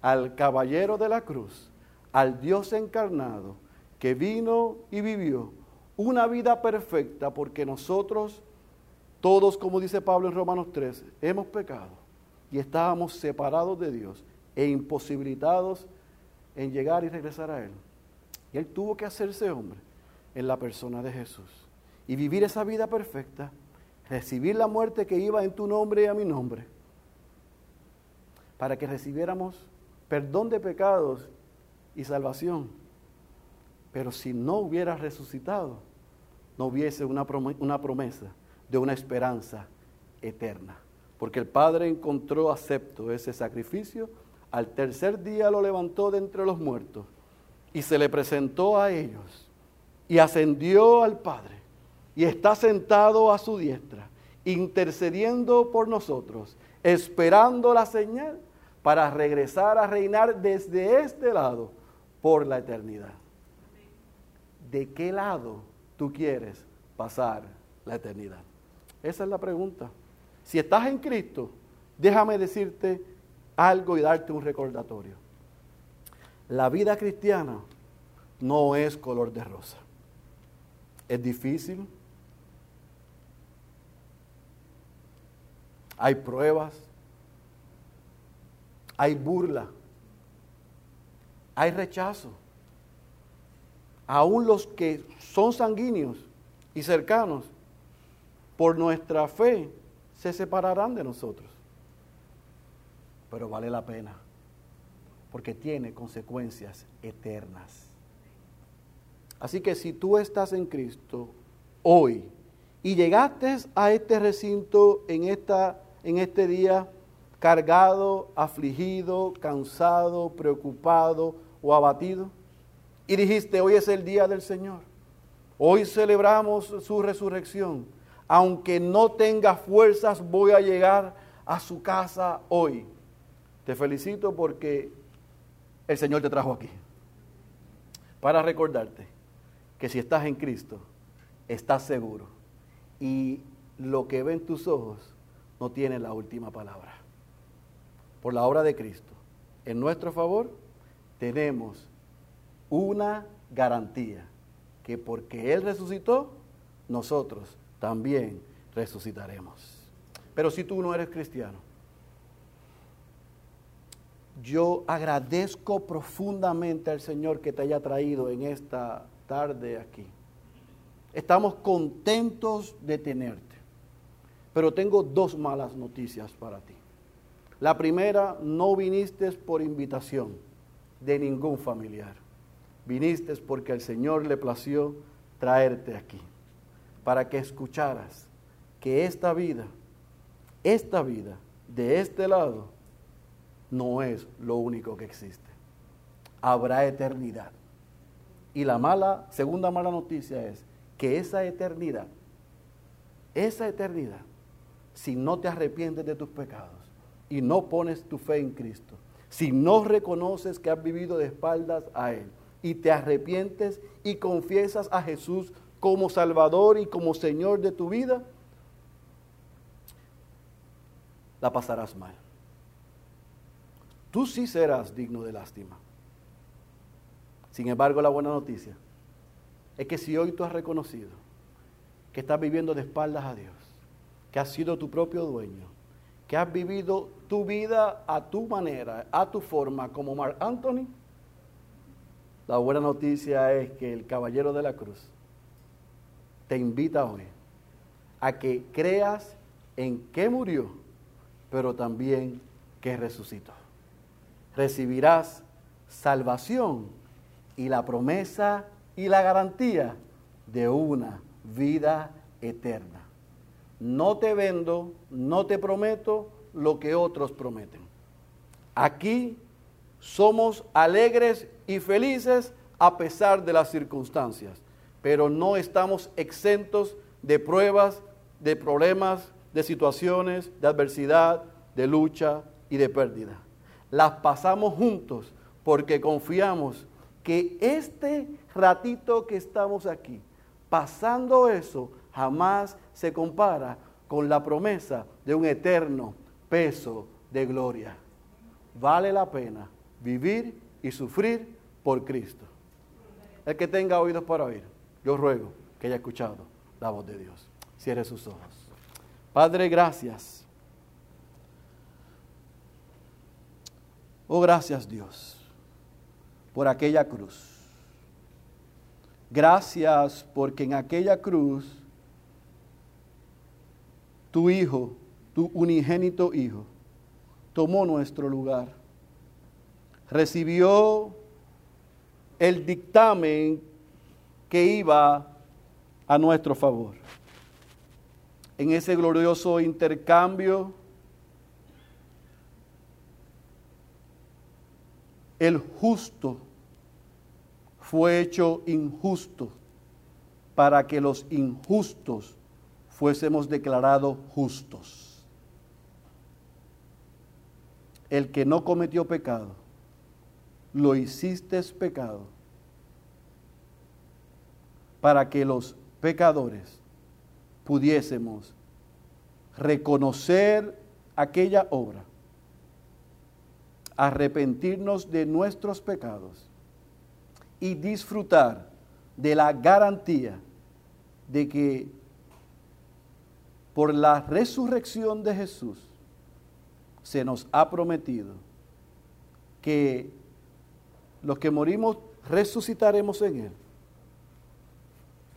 al 0.01 0.35
caballero 0.35 0.97
de 0.97 1.07
la 1.07 1.21
cruz, 1.21 1.71
al 2.11 2.41
Dios 2.41 2.73
encarnado, 2.73 3.55
que 3.97 4.13
vino 4.13 4.75
y 4.91 4.99
vivió 4.99 5.53
una 5.95 6.27
vida 6.27 6.61
perfecta 6.61 7.33
porque 7.33 7.65
nosotros 7.65 8.41
todos, 9.21 9.57
como 9.57 9.79
dice 9.79 10.01
Pablo 10.01 10.27
en 10.27 10.35
Romanos 10.35 10.71
13, 10.73 11.05
hemos 11.21 11.47
pecado 11.47 11.91
y 12.51 12.59
estábamos 12.59 13.13
separados 13.13 13.79
de 13.79 13.91
Dios 13.91 14.23
e 14.55 14.67
imposibilitados 14.67 15.87
en 16.55 16.71
llegar 16.71 17.03
y 17.05 17.09
regresar 17.09 17.49
a 17.49 17.63
Él. 17.63 17.71
Y 18.53 18.57
Él 18.57 18.67
tuvo 18.67 18.97
que 18.97 19.05
hacerse 19.05 19.49
hombre 19.49 19.86
en 20.35 20.47
la 20.47 20.57
persona 20.57 21.01
de 21.01 21.11
Jesús. 21.11 21.67
Y 22.07 22.15
vivir 22.15 22.43
esa 22.43 22.63
vida 22.63 22.87
perfecta, 22.87 23.51
recibir 24.09 24.55
la 24.55 24.67
muerte 24.67 25.05
que 25.05 25.17
iba 25.17 25.43
en 25.43 25.51
tu 25.51 25.67
nombre 25.67 26.03
y 26.03 26.05
a 26.05 26.13
mi 26.13 26.25
nombre, 26.25 26.65
para 28.57 28.77
que 28.77 28.87
recibiéramos 28.87 29.67
perdón 30.07 30.49
de 30.49 30.59
pecados 30.59 31.27
y 31.95 32.03
salvación. 32.03 32.69
Pero 33.91 34.11
si 34.11 34.33
no 34.33 34.57
hubiera 34.57 34.95
resucitado, 34.95 35.79
no 36.57 36.65
hubiese 36.65 37.05
una, 37.05 37.25
promesa 37.25 38.27
de 38.69 38.77
una 38.77 38.93
esperanza 38.93 39.67
eterna. 40.21 40.77
Porque 41.17 41.39
el 41.39 41.47
Padre 41.47 41.87
encontró 41.87 42.51
acepto 42.51 43.11
ese 43.11 43.33
sacrificio, 43.33 44.09
al 44.51 44.67
tercer 44.69 45.23
día 45.23 45.51
lo 45.51 45.61
levantó 45.61 46.11
de 46.11 46.19
entre 46.19 46.45
los 46.45 46.59
muertos 46.59 47.05
y 47.73 47.81
se 47.81 47.97
le 47.97 48.09
presentó 48.09 48.79
a 48.79 48.91
ellos 48.91 49.46
y 50.07 50.19
ascendió 50.19 51.03
al 51.03 51.19
Padre 51.19 51.55
y 52.15 52.23
está 52.23 52.55
sentado 52.55 53.31
a 53.31 53.37
su 53.37 53.57
diestra, 53.57 54.07
intercediendo 54.45 55.71
por 55.71 55.87
nosotros, 55.87 56.55
esperando 56.83 57.73
la 57.73 57.85
señal 57.85 58.39
para 58.81 59.11
regresar 59.11 59.77
a 59.77 59.87
reinar 59.87 60.41
desde 60.41 61.01
este 61.01 61.33
lado 61.33 61.71
por 62.21 62.47
la 62.47 62.59
eternidad. 62.59 63.13
¿De 64.71 64.89
qué 64.93 65.11
lado 65.11 65.57
tú 65.97 66.11
quieres 66.11 66.63
pasar 66.95 67.43
la 67.85 67.95
eternidad? 67.95 68.39
Esa 69.03 69.23
es 69.23 69.29
la 69.29 69.37
pregunta. 69.37 69.89
Si 70.43 70.57
estás 70.57 70.87
en 70.87 70.97
Cristo, 70.97 71.49
déjame 71.97 72.37
decirte 72.37 73.03
algo 73.55 73.97
y 73.97 74.01
darte 74.01 74.31
un 74.31 74.41
recordatorio. 74.41 75.15
La 76.49 76.69
vida 76.69 76.95
cristiana 76.97 77.59
no 78.39 78.75
es 78.75 78.95
color 78.97 79.33
de 79.33 79.43
rosa. 79.43 79.77
Es 81.07 81.21
difícil. 81.21 81.87
Hay 85.97 86.15
pruebas. 86.15 86.73
Hay 88.97 89.15
burla. 89.15 89.67
Hay 91.55 91.71
rechazo. 91.71 92.31
Aún 94.05 94.45
los 94.45 94.67
que 94.67 95.03
son 95.19 95.51
sanguíneos 95.51 96.17
y 96.73 96.83
cercanos, 96.83 97.45
por 98.55 98.77
nuestra 98.77 99.27
fe, 99.27 99.69
se 100.15 100.33
separarán 100.33 100.95
de 100.95 101.03
nosotros. 101.03 101.49
Pero 103.29 103.49
vale 103.49 103.69
la 103.69 103.85
pena, 103.85 104.15
porque 105.31 105.53
tiene 105.53 105.93
consecuencias 105.93 106.85
eternas. 107.03 107.86
Así 109.39 109.61
que 109.61 109.75
si 109.75 109.93
tú 109.93 110.17
estás 110.17 110.53
en 110.53 110.65
Cristo 110.65 111.29
hoy 111.83 112.23
y 112.81 112.95
llegaste 112.95 113.57
a 113.75 113.91
este 113.91 114.19
recinto 114.19 115.03
en, 115.07 115.25
esta, 115.25 115.79
en 116.03 116.17
este 116.17 116.47
día 116.47 116.87
cargado, 117.39 118.29
afligido, 118.35 119.33
cansado, 119.39 120.29
preocupado 120.29 121.35
o 121.61 121.75
abatido, 121.75 122.29
y 123.05 123.15
dijiste, 123.15 123.61
hoy 123.61 123.75
es 123.75 123.87
el 123.87 124.03
día 124.03 124.27
del 124.27 124.41
Señor, 124.41 124.79
hoy 125.57 125.85
celebramos 125.85 126.73
su 126.81 127.01
resurrección, 127.01 127.85
aunque 128.27 128.79
no 128.79 129.11
tenga 129.11 129.55
fuerzas, 129.55 130.21
voy 130.29 130.51
a 130.51 130.59
llegar 130.59 131.15
a 131.45 131.59
su 131.59 131.81
casa 131.81 132.41
hoy. 132.49 132.85
Te 133.65 133.75
felicito 133.75 134.35
porque 134.35 134.91
el 135.87 135.97
Señor 135.97 136.21
te 136.21 136.29
trajo 136.29 136.53
aquí 136.53 136.69
para 138.19 138.41
recordarte 138.41 139.16
que 139.77 139.89
si 139.89 139.99
estás 139.99 140.25
en 140.25 140.35
Cristo, 140.35 140.79
estás 141.47 141.83
seguro. 141.83 142.27
Y 142.99 143.41
lo 143.77 144.07
que 144.07 144.23
ven 144.23 144.45
tus 144.45 144.67
ojos 144.67 145.13
no 145.59 145.71
tiene 145.71 145.99
la 145.99 146.13
última 146.13 146.51
palabra. 146.51 146.93
Por 148.21 148.33
la 148.33 148.43
obra 148.43 148.63
de 148.63 148.75
Cristo, 148.75 149.13
en 149.65 149.79
nuestro 149.79 150.11
favor, 150.11 150.49
tenemos 151.19 151.87
una 152.69 153.25
garantía, 153.51 154.27
que 154.83 154.97
porque 154.97 155.53
Él 155.53 155.61
resucitó, 155.61 156.31
nosotros 156.87 157.57
también 157.79 158.41
resucitaremos. 158.73 159.77
Pero 160.33 160.51
si 160.51 160.63
tú 160.63 160.81
no 160.81 160.93
eres 160.93 161.09
cristiano, 161.09 161.59
yo 164.43 164.83
agradezco 164.87 165.81
profundamente 165.81 166.91
al 166.91 167.01
Señor 167.01 167.41
que 167.41 167.51
te 167.51 167.63
haya 167.63 167.79
traído 167.79 168.29
en 168.29 168.43
esta 168.43 169.05
tarde 169.27 169.77
aquí. 169.77 170.05
Estamos 171.13 171.55
contentos 171.55 172.75
de 172.81 172.97
tenerte, 172.97 173.55
pero 174.53 174.73
tengo 174.73 175.03
dos 175.03 175.37
malas 175.37 175.75
noticias 175.75 176.31
para 176.31 176.59
ti. 176.59 176.73
La 177.59 177.77
primera, 177.77 178.37
no 178.41 178.75
viniste 178.75 179.31
por 179.31 179.61
invitación 179.61 180.35
de 180.99 181.19
ningún 181.19 181.57
familiar. 181.57 182.15
Viniste 182.85 183.35
porque 183.35 183.73
el 183.73 183.81
Señor 183.81 184.25
le 184.25 184.37
plació 184.37 184.95
traerte 185.39 185.95
aquí 185.95 186.21
para 187.03 187.29
que 187.29 187.37
escucharas 187.37 188.27
que 188.79 189.05
esta 189.05 189.33
vida, 189.33 189.65
esta 190.63 191.01
vida 191.01 191.37
de 191.67 191.99
este 191.99 192.27
lado, 192.27 192.67
no 193.71 194.01
es 194.01 194.27
lo 194.39 194.55
único 194.55 194.95
que 194.95 195.05
existe. 195.05 195.49
Habrá 196.41 196.85
eternidad. 196.85 197.51
Y 198.57 198.65
la 198.65 198.79
mala, 198.79 199.27
segunda 199.29 199.69
mala 199.69 199.91
noticia 199.91 200.47
es 200.47 200.65
que 200.97 201.19
esa 201.19 201.45
eternidad, 201.45 202.07
esa 203.35 203.67
eternidad, 203.67 204.21
si 204.95 205.15
no 205.15 205.37
te 205.37 205.47
arrepientes 205.47 206.03
de 206.03 206.15
tus 206.15 206.29
pecados 206.29 206.89
y 207.29 207.43
no 207.43 207.69
pones 207.69 208.03
tu 208.05 208.17
fe 208.17 208.37
en 208.37 208.49
Cristo, 208.49 208.95
si 209.29 209.51
no 209.51 209.83
reconoces 209.83 210.57
que 210.57 210.71
has 210.71 210.81
vivido 210.81 211.19
de 211.19 211.27
espaldas 211.27 211.83
a 211.93 212.13
Él 212.13 212.31
y 212.63 212.73
te 212.73 212.91
arrepientes 212.91 213.79
y 214.03 214.15
confiesas 214.15 214.89
a 214.91 215.03
Jesús 215.03 215.53
como 215.79 216.09
Salvador 216.09 216.79
y 216.79 216.87
como 216.87 217.13
Señor 217.13 217.61
de 217.61 217.71
tu 217.71 217.89
vida, 217.89 218.23
la 221.41 221.53
pasarás 221.53 221.95
mal. 221.95 222.15
Tú 224.09 224.25
sí 224.25 224.47
serás 224.47 224.95
digno 224.95 225.21
de 225.21 225.33
lástima. 225.33 225.77
Sin 227.57 227.69
embargo, 227.69 228.03
la 228.03 228.09
buena 228.09 228.29
noticia 228.29 228.77
es 229.79 229.87
que 229.87 229.97
si 229.97 230.15
hoy 230.15 230.31
tú 230.31 230.43
has 230.43 230.51
reconocido 230.51 231.09
que 232.13 232.19
estás 232.19 232.39
viviendo 232.39 232.75
de 232.75 232.81
espaldas 232.81 233.25
a 233.25 233.33
Dios, 233.33 233.55
que 234.31 234.39
has 234.39 234.51
sido 234.51 234.77
tu 234.77 234.91
propio 234.91 235.25
dueño, 235.25 235.65
que 236.27 236.37
has 236.37 236.53
vivido 236.53 237.09
tu 237.27 237.45
vida 237.45 238.03
a 238.05 238.21
tu 238.21 238.45
manera, 238.45 239.07
a 239.11 239.31
tu 239.31 239.41
forma, 239.41 239.89
como 239.89 240.13
Mark 240.13 240.37
Anthony, 240.39 240.85
la 242.47 242.59
buena 242.59 242.79
noticia 242.79 243.51
es 243.53 243.71
que 243.71 243.91
el 243.91 244.05
caballero 244.05 244.53
de 244.53 244.61
la 244.61 244.73
cruz 244.73 245.09
te 246.47 246.59
invita 246.59 247.05
hoy 247.05 247.23
a 248.19 248.37
que 248.37 248.65
creas 248.71 249.35
en 249.77 250.03
que 250.11 250.29
murió, 250.29 250.69
pero 251.49 251.73
también 251.73 252.39
que 252.81 252.95
resucitó. 252.97 253.53
Recibirás 254.55 255.41
salvación 255.87 257.06
y 257.57 257.67
la 257.67 257.83
promesa 257.83 258.65
y 258.95 259.09
la 259.09 259.21
garantía 259.21 259.97
de 260.45 260.69
una 260.69 261.21
vida 261.43 262.11
eterna. 262.41 263.01
No 263.79 264.17
te 264.17 264.33
vendo, 264.33 264.93
no 265.09 265.45
te 265.45 265.59
prometo 265.59 266.29
lo 266.53 266.79
que 266.79 266.95
otros 266.95 267.33
prometen. 267.33 267.81
Aquí 268.73 269.37
somos 269.99 270.63
alegres 270.73 271.47
y 271.67 271.79
felices 271.79 272.53
a 272.79 272.95
pesar 272.95 273.43
de 273.43 273.51
las 273.51 273.69
circunstancias 273.69 274.61
pero 275.07 275.29
no 275.29 275.55
estamos 275.55 276.09
exentos 276.17 276.97
de 277.21 277.39
pruebas, 277.39 278.01
de 278.41 278.57
problemas, 278.57 279.31
de 279.53 279.63
situaciones, 279.63 280.51
de 280.59 280.67
adversidad, 280.67 281.43
de 281.77 281.87
lucha 281.87 282.41
y 282.69 282.75
de 282.75 282.89
pérdida. 282.89 283.39
Las 283.89 284.11
pasamos 284.13 284.73
juntos 284.73 285.33
porque 285.63 286.01
confiamos 286.01 286.85
que 287.27 287.57
este 287.59 288.25
ratito 288.55 289.27
que 289.27 289.35
estamos 289.35 289.85
aquí, 289.85 290.21
pasando 290.69 291.49
eso, 291.49 291.91
jamás 292.13 292.77
se 292.93 293.11
compara 293.11 293.77
con 294.07 294.29
la 294.29 294.41
promesa 294.41 295.05
de 295.25 295.35
un 295.35 295.45
eterno 295.45 296.13
peso 296.47 297.05
de 297.29 297.45
gloria. 297.45 297.97
Vale 298.79 299.11
la 299.11 299.29
pena 299.29 299.67
vivir 300.01 300.57
y 300.81 300.89
sufrir 300.89 301.53
por 301.83 302.05
Cristo. 302.05 302.45
El 303.45 303.57
que 303.57 303.67
tenga 303.67 303.99
oídos 303.99 304.23
para 304.23 304.45
oír 304.45 304.63
yo 305.03 305.17
ruego 305.17 305.51
que 305.81 305.87
haya 305.87 305.97
escuchado 305.97 306.45
la 306.79 306.91
voz 306.91 307.05
de 307.05 307.17
Dios. 307.17 307.49
Cierre 307.77 308.05
sus 308.05 308.25
ojos. 308.25 308.69
Padre, 309.33 309.67
gracias. 309.67 310.45
Oh, 314.29 314.39
gracias 314.39 314.87
Dios 314.87 315.36
por 316.57 316.67
aquella 316.67 317.07
cruz. 317.07 317.35
Gracias 319.29 320.25
porque 320.33 320.63
en 320.63 320.73
aquella 320.73 321.21
cruz 321.21 321.71
tu 324.31 324.49
Hijo, 324.49 324.93
tu 325.35 325.51
unigénito 325.53 326.33
Hijo, 326.33 326.65
tomó 327.53 327.85
nuestro 327.85 328.27
lugar. 328.27 328.69
Recibió 330.09 331.13
el 332.39 332.65
dictamen 332.65 333.61
que 334.49 334.65
iba 334.65 335.27
a 336.07 336.17
nuestro 336.17 336.55
favor. 336.55 336.95
En 338.57 338.71
ese 338.71 338.95
glorioso 338.95 339.59
intercambio, 339.59 340.73
el 345.37 345.59
justo 345.59 346.46
fue 347.89 348.19
hecho 348.19 348.63
injusto 348.65 349.49
para 350.55 350.87
que 350.87 350.99
los 350.99 351.25
injustos 351.29 352.35
fuésemos 352.89 353.47
declarados 353.47 354.17
justos. 354.31 355.25
El 358.09 358.29
que 358.29 358.45
no 358.45 358.65
cometió 358.65 359.07
pecado, 359.07 359.55
lo 360.73 360.97
hiciste 360.97 361.63
pecado, 361.63 362.23
para 364.99 365.29
que 365.29 365.45
los 365.45 365.77
pecadores 366.01 366.81
pudiésemos 367.63 368.53
reconocer 369.55 370.77
aquella 371.15 371.67
obra, 371.69 372.03
arrepentirnos 373.95 375.09
de 375.09 375.25
nuestros 375.25 375.79
pecados 375.79 376.46
y 377.59 377.73
disfrutar 377.73 378.69
de 379.15 379.35
la 379.35 379.51
garantía 379.51 380.39
de 381.27 381.47
que 381.47 381.87
por 383.73 383.93
la 383.93 384.21
resurrección 384.21 385.23
de 385.23 385.35
Jesús 385.35 385.79
se 387.03 387.23
nos 387.23 387.47
ha 387.51 387.69
prometido 387.69 388.33
que 389.61 390.09
los 391.21 391.37
que 391.39 391.51
morimos 391.51 391.97
resucitaremos 392.27 393.21
en 393.21 393.39
Él 393.45 393.51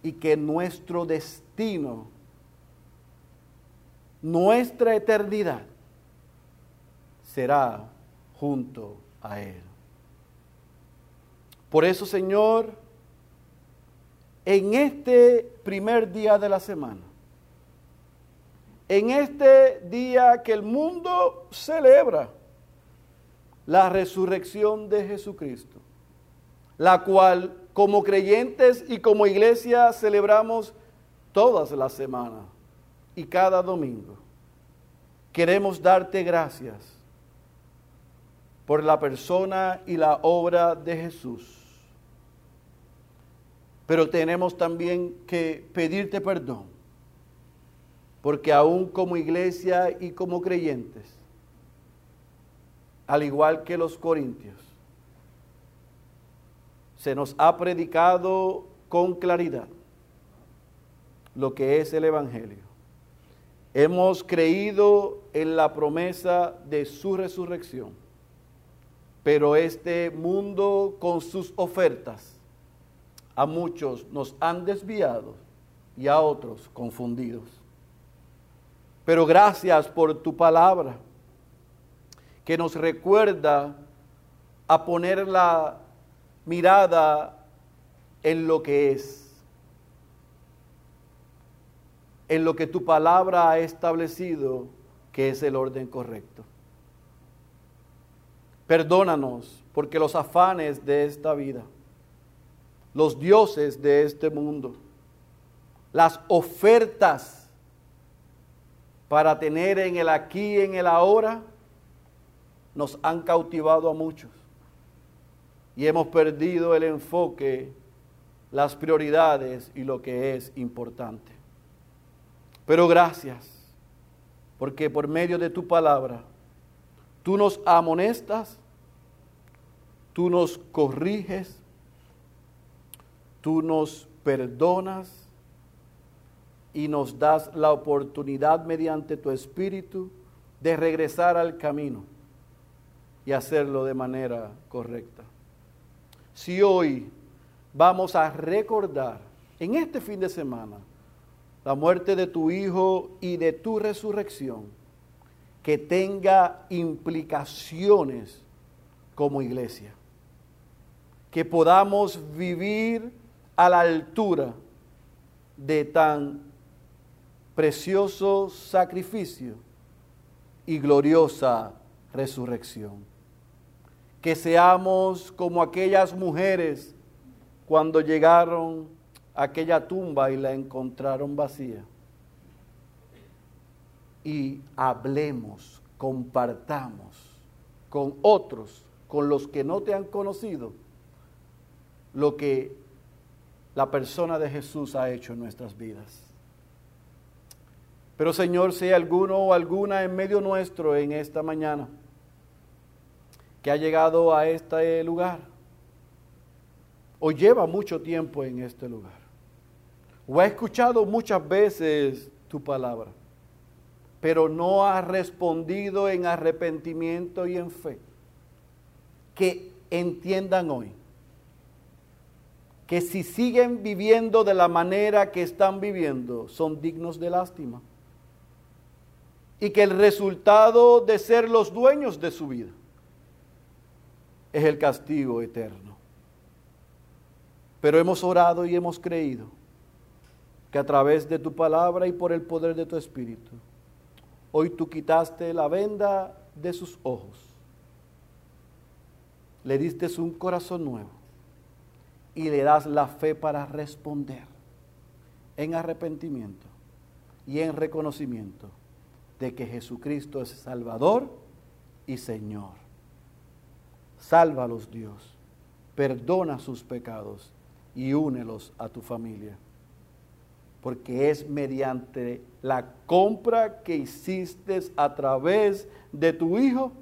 y 0.03 0.13
que 0.13 0.37
nuestro 0.37 1.05
destino, 1.05 2.07
nuestra 4.23 4.95
eternidad, 4.95 5.63
será 7.23 7.85
junto 8.39 8.97
a 9.21 9.41
Él. 9.41 9.70
Por 11.71 11.85
eso, 11.85 12.05
Señor, 12.05 12.73
en 14.45 14.75
este 14.75 15.51
primer 15.63 16.11
día 16.13 16.37
de 16.37 16.49
la 16.49 16.59
semana, 16.59 17.01
en 18.89 19.11
este 19.11 19.81
día 19.89 20.43
que 20.43 20.53
el 20.53 20.63
mundo 20.63 21.47
celebra 21.53 22.29
la 23.67 23.89
resurrección 23.89 24.89
de 24.89 25.07
Jesucristo, 25.07 25.77
la 26.77 27.05
cual 27.05 27.57
como 27.73 28.03
creyentes 28.03 28.85
y 28.89 28.99
como 28.99 29.29
iglesia 29.29 29.93
celebramos 29.93 30.75
todas 31.31 31.71
las 31.71 31.93
semanas 31.93 32.47
y 33.15 33.25
cada 33.25 33.63
domingo. 33.63 34.17
Queremos 35.33 35.81
darte 35.81 36.25
gracias 36.25 37.00
por 38.71 38.85
la 38.85 39.01
persona 39.01 39.81
y 39.85 39.97
la 39.97 40.21
obra 40.23 40.77
de 40.77 40.97
Jesús 40.97 41.61
pero 43.91 44.09
tenemos 44.09 44.57
también 44.57 45.17
que 45.27 45.67
pedirte 45.73 46.21
perdón, 46.21 46.63
porque 48.23 48.53
aún 48.53 48.87
como 48.87 49.17
iglesia 49.17 49.97
y 49.99 50.13
como 50.13 50.41
creyentes, 50.41 51.03
al 53.09 53.25
igual 53.25 53.65
que 53.65 53.77
los 53.77 53.99
corintios, 53.99 54.55
se 56.97 57.17
nos 57.17 57.35
ha 57.37 57.57
predicado 57.57 58.63
con 58.89 59.17
claridad 59.17 59.67
lo 61.35 61.53
que 61.57 61.81
es 61.81 61.93
el 61.93 62.05
Evangelio. 62.05 62.63
Hemos 63.75 64.23
creído 64.23 65.19
en 65.33 65.57
la 65.57 65.75
promesa 65.75 66.55
de 66.67 66.85
su 66.85 67.17
resurrección, 67.17 67.91
pero 69.23 69.57
este 69.57 70.11
mundo 70.11 70.97
con 70.99 71.21
sus 71.21 71.53
ofertas 71.57 72.39
a 73.37 73.47
muchos 73.47 74.07
nos 74.11 74.35
han 74.41 74.65
desviado 74.65 75.35
y 75.97 76.09
a 76.09 76.21
otros 76.21 76.69
confundidos. 76.73 77.45
Pero 79.05 79.27
gracias 79.27 79.89
por 79.89 80.15
tu 80.23 80.37
palabra 80.37 80.97
que 82.45 82.57
nos 82.57 82.75
recuerda 82.75 83.77
a 84.67 84.85
poner 84.85 85.27
la 85.27 85.79
mirada 86.47 87.37
en 88.23 88.47
lo 88.47 88.63
que 88.63 88.93
es, 88.93 89.33
en 92.29 92.45
lo 92.45 92.55
que 92.55 92.67
tu 92.67 92.85
palabra 92.85 93.51
ha 93.51 93.59
establecido 93.59 94.67
que 95.13 95.31
es 95.31 95.43
el 95.43 95.57
orden 95.57 95.87
correcto. 95.87 96.45
Perdónanos 98.71 99.65
porque 99.75 99.99
los 99.99 100.15
afanes 100.15 100.87
de 100.87 101.05
esta 101.05 101.35
vida, 101.35 101.65
los 102.95 103.19
dioses 103.19 103.83
de 103.83 104.05
este 104.05 104.31
mundo, 104.31 104.77
las 105.93 106.21
ofertas 106.29 107.49
para 109.09 109.37
tener 109.41 109.81
en 109.81 109.97
el 109.97 110.09
aquí 110.09 110.55
y 110.55 110.61
en 110.61 110.77
el 110.77 110.87
ahora, 110.87 111.43
nos 112.73 112.97
han 113.03 113.23
cautivado 113.23 113.91
a 113.91 113.93
muchos. 113.93 114.31
Y 115.75 115.89
hemos 115.89 116.07
perdido 116.07 116.77
el 116.77 116.85
enfoque, 116.85 117.73
las 118.53 118.77
prioridades 118.77 119.73
y 119.75 119.83
lo 119.83 120.01
que 120.01 120.37
es 120.37 120.53
importante. 120.55 121.33
Pero 122.67 122.87
gracias, 122.87 123.49
porque 124.61 124.89
por 124.89 125.09
medio 125.09 125.39
de 125.39 125.51
tu 125.51 125.67
palabra, 125.67 126.23
tú 127.31 127.37
nos 127.37 127.61
amonestas, 127.65 128.59
tú 130.13 130.29
nos 130.29 130.59
corriges, 130.73 131.57
tú 133.41 133.63
nos 133.63 134.09
perdonas. 134.25 135.29
Y 136.75 136.89
nos 136.89 137.21
das 137.21 137.55
la 137.55 137.71
oportunidad 137.71 138.65
mediante 138.65 139.17
tu 139.17 139.31
espíritu 139.31 140.11
de 140.61 140.77
regresar 140.77 141.37
al 141.37 141.57
camino 141.57 142.03
y 143.25 143.31
hacerlo 143.31 143.85
de 143.85 143.95
manera 143.95 144.51
correcta. 144.69 145.23
Si 146.35 146.61
hoy 146.63 147.13
vamos 147.73 148.17
a 148.17 148.29
recordar 148.31 149.21
en 149.61 149.77
este 149.77 150.01
fin 150.01 150.19
de 150.19 150.29
semana 150.29 150.79
la 151.65 151.77
muerte 151.77 152.17
de 152.17 152.27
tu 152.27 152.51
Hijo 152.51 153.13
y 153.21 153.37
de 153.37 153.53
tu 153.53 153.79
resurrección, 153.79 154.80
que 155.63 155.77
tenga 155.77 156.67
implicaciones 156.71 158.41
como 159.15 159.43
iglesia, 159.43 159.93
que 161.31 161.45
podamos 161.45 162.19
vivir 162.37 163.13
a 163.57 163.69
la 163.69 163.81
altura 163.81 164.55
de 165.57 165.85
tan 165.85 166.41
precioso 167.55 168.49
sacrificio 168.49 169.55
y 170.65 170.79
gloriosa 170.79 171.73
resurrección. 172.15 173.05
Que 174.23 174.35
seamos 174.35 175.31
como 175.33 175.63
aquellas 175.63 176.15
mujeres 176.15 176.95
cuando 177.67 178.01
llegaron 178.01 178.89
a 179.35 179.45
aquella 179.45 179.87
tumba 179.87 180.31
y 180.31 180.37
la 180.37 180.53
encontraron 180.53 181.37
vacía. 181.37 181.85
Y 184.25 184.61
hablemos, 184.77 185.83
compartamos 185.99 187.17
con 187.89 188.15
otros, 188.23 188.85
con 189.09 189.29
los 189.29 189.49
que 189.49 189.65
no 189.65 189.81
te 189.83 189.95
han 189.95 190.05
conocido, 190.05 190.73
lo 192.15 192.37
que 192.37 192.77
la 193.75 193.91
persona 193.91 194.39
de 194.39 194.51
Jesús 194.51 194.95
ha 194.95 195.11
hecho 195.11 195.33
en 195.33 195.41
nuestras 195.41 195.77
vidas. 195.77 196.23
Pero 198.17 198.33
Señor, 198.33 198.73
si 198.73 198.85
hay 198.87 198.93
alguno 198.93 199.39
o 199.39 199.53
alguna 199.55 200.03
en 200.03 200.15
medio 200.15 200.41
nuestro 200.41 200.95
en 200.95 201.13
esta 201.13 201.43
mañana 201.43 201.89
que 203.63 203.71
ha 203.71 203.77
llegado 203.77 204.35
a 204.35 204.47
este 204.47 205.03
lugar, 205.05 205.41
o 207.19 207.31
lleva 207.31 207.67
mucho 207.67 208.01
tiempo 208.01 208.45
en 208.45 208.63
este 208.63 208.89
lugar, 208.89 209.19
o 210.27 210.39
ha 210.39 210.47
escuchado 210.47 211.05
muchas 211.05 211.47
veces 211.47 212.31
tu 212.49 212.63
palabra, 212.63 213.11
pero 214.21 214.49
no 214.49 214.85
ha 214.85 215.01
respondido 215.01 216.09
en 216.09 216.27
arrepentimiento 216.27 217.47
y 217.47 217.57
en 217.57 217.71
fe, 217.71 217.99
que 219.35 219.73
entiendan 219.91 220.71
hoy 220.71 220.93
que 222.91 223.01
si 223.01 223.23
siguen 223.23 223.85
viviendo 223.85 224.43
de 224.43 224.53
la 224.53 224.67
manera 224.67 225.31
que 225.31 225.43
están 225.43 225.79
viviendo, 225.79 226.49
son 226.49 226.81
dignos 226.81 227.21
de 227.21 227.31
lástima. 227.31 227.81
Y 229.61 229.71
que 229.71 229.85
el 229.85 229.91
resultado 229.91 231.01
de 231.01 231.21
ser 231.21 231.49
los 231.49 231.73
dueños 231.73 232.21
de 232.21 232.33
su 232.33 232.49
vida 232.49 232.71
es 234.53 234.65
el 234.65 234.77
castigo 234.77 235.41
eterno. 235.41 235.97
Pero 237.81 237.97
hemos 237.97 238.25
orado 238.25 238.67
y 238.67 238.75
hemos 238.75 238.99
creído 238.99 239.47
que 240.73 240.79
a 240.81 240.85
través 240.85 241.29
de 241.29 241.39
tu 241.39 241.55
palabra 241.55 242.09
y 242.09 242.13
por 242.13 242.33
el 242.33 242.43
poder 242.43 242.75
de 242.75 242.87
tu 242.87 242.97
espíritu, 242.97 243.53
hoy 244.53 244.71
tú 244.71 244.89
quitaste 244.89 245.53
la 245.55 245.69
venda 245.69 246.37
de 246.55 246.73
sus 246.73 246.99
ojos, 247.03 247.39
le 249.65 249.79
diste 249.79 250.07
un 250.21 250.33
corazón 250.33 250.85
nuevo 250.85 251.11
y 252.35 252.45
le 252.45 252.63
das 252.63 252.87
la 252.87 253.07
fe 253.07 253.35
para 253.35 253.67
responder. 253.67 254.51
en 255.61 255.75
arrepentimiento 255.75 256.67
y 257.47 257.61
en 257.61 257.77
reconocimiento 257.77 258.71
de 259.39 259.55
que 259.55 259.67
Jesucristo 259.67 260.41
es 260.41 260.49
Salvador 260.49 261.29
y 262.07 262.17
Señor. 262.17 262.73
Sálvalos 264.19 264.91
Dios, 264.91 265.35
perdona 265.95 266.59
sus 266.61 266.83
pecados 266.83 267.53
y 267.95 268.15
únelos 268.15 268.73
a 268.79 268.89
tu 268.89 269.03
familia. 269.03 269.59
Porque 270.81 271.31
es 271.31 271.49
mediante 271.49 272.43
la 272.63 272.87
compra 273.07 273.83
que 273.83 273.97
hiciste 273.97 274.81
a 274.97 275.15
través 275.15 275.89
de 276.13 276.33
tu 276.33 276.59
Hijo 276.59 276.93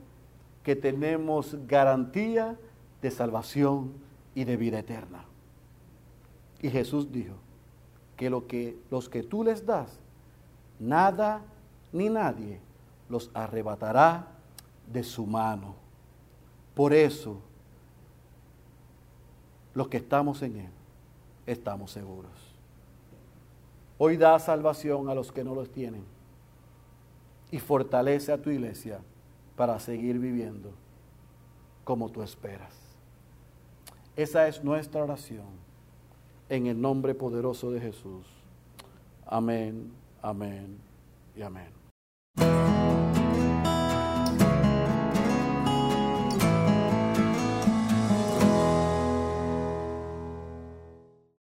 que 0.63 0.77
tenemos 0.77 1.57
garantía 1.67 2.57
de 3.01 3.11
salvación 3.11 3.93
y 4.35 4.45
de 4.45 4.57
vida 4.57 4.81
eterna. 4.81 5.25
Y 6.61 6.69
Jesús 6.69 7.11
dijo 7.13 7.35
que, 8.17 8.29
lo 8.31 8.47
que 8.47 8.77
los 8.91 9.09
que 9.09 9.23
tú 9.23 9.45
les 9.45 9.65
das, 9.65 9.99
nada 10.79 11.43
ni 11.93 12.09
nadie 12.09 12.61
los 13.09 13.31
arrebatará 13.33 14.27
de 14.93 15.03
su 15.03 15.27
mano. 15.27 15.75
Por 16.75 16.93
eso, 16.93 17.41
los 19.75 19.89
que 19.89 19.97
estamos 19.97 20.43
en 20.43 20.57
Él, 20.57 20.71
estamos 21.47 21.93
seguros. 21.93 22.48
Hoy 23.99 24.17
da 24.17 24.39
salvación 24.39 25.09
a 25.09 25.15
los 25.15 25.33
que 25.33 25.43
no 25.43 25.57
los 25.57 25.71
tienen 25.71 26.05
y 27.51 27.59
fortalece 27.59 28.33
a 28.33 28.41
tu 28.41 28.51
iglesia 28.51 29.01
para 29.57 29.81
seguir 29.81 30.21
viviendo 30.21 30.71
como 31.83 32.09
tú 32.09 32.23
esperas. 32.23 32.75
Esa 34.15 34.47
es 34.47 34.63
nuestra 34.63 35.03
oración 35.03 35.47
en 36.49 36.69
el 36.69 36.81
nombre 36.81 37.15
poderoso 37.15 37.73
de 37.73 37.81
Jesús. 37.81 38.25
Amén, 39.27 39.91
amén 40.23 40.79
y 41.37 41.43
amén. 41.43 42.78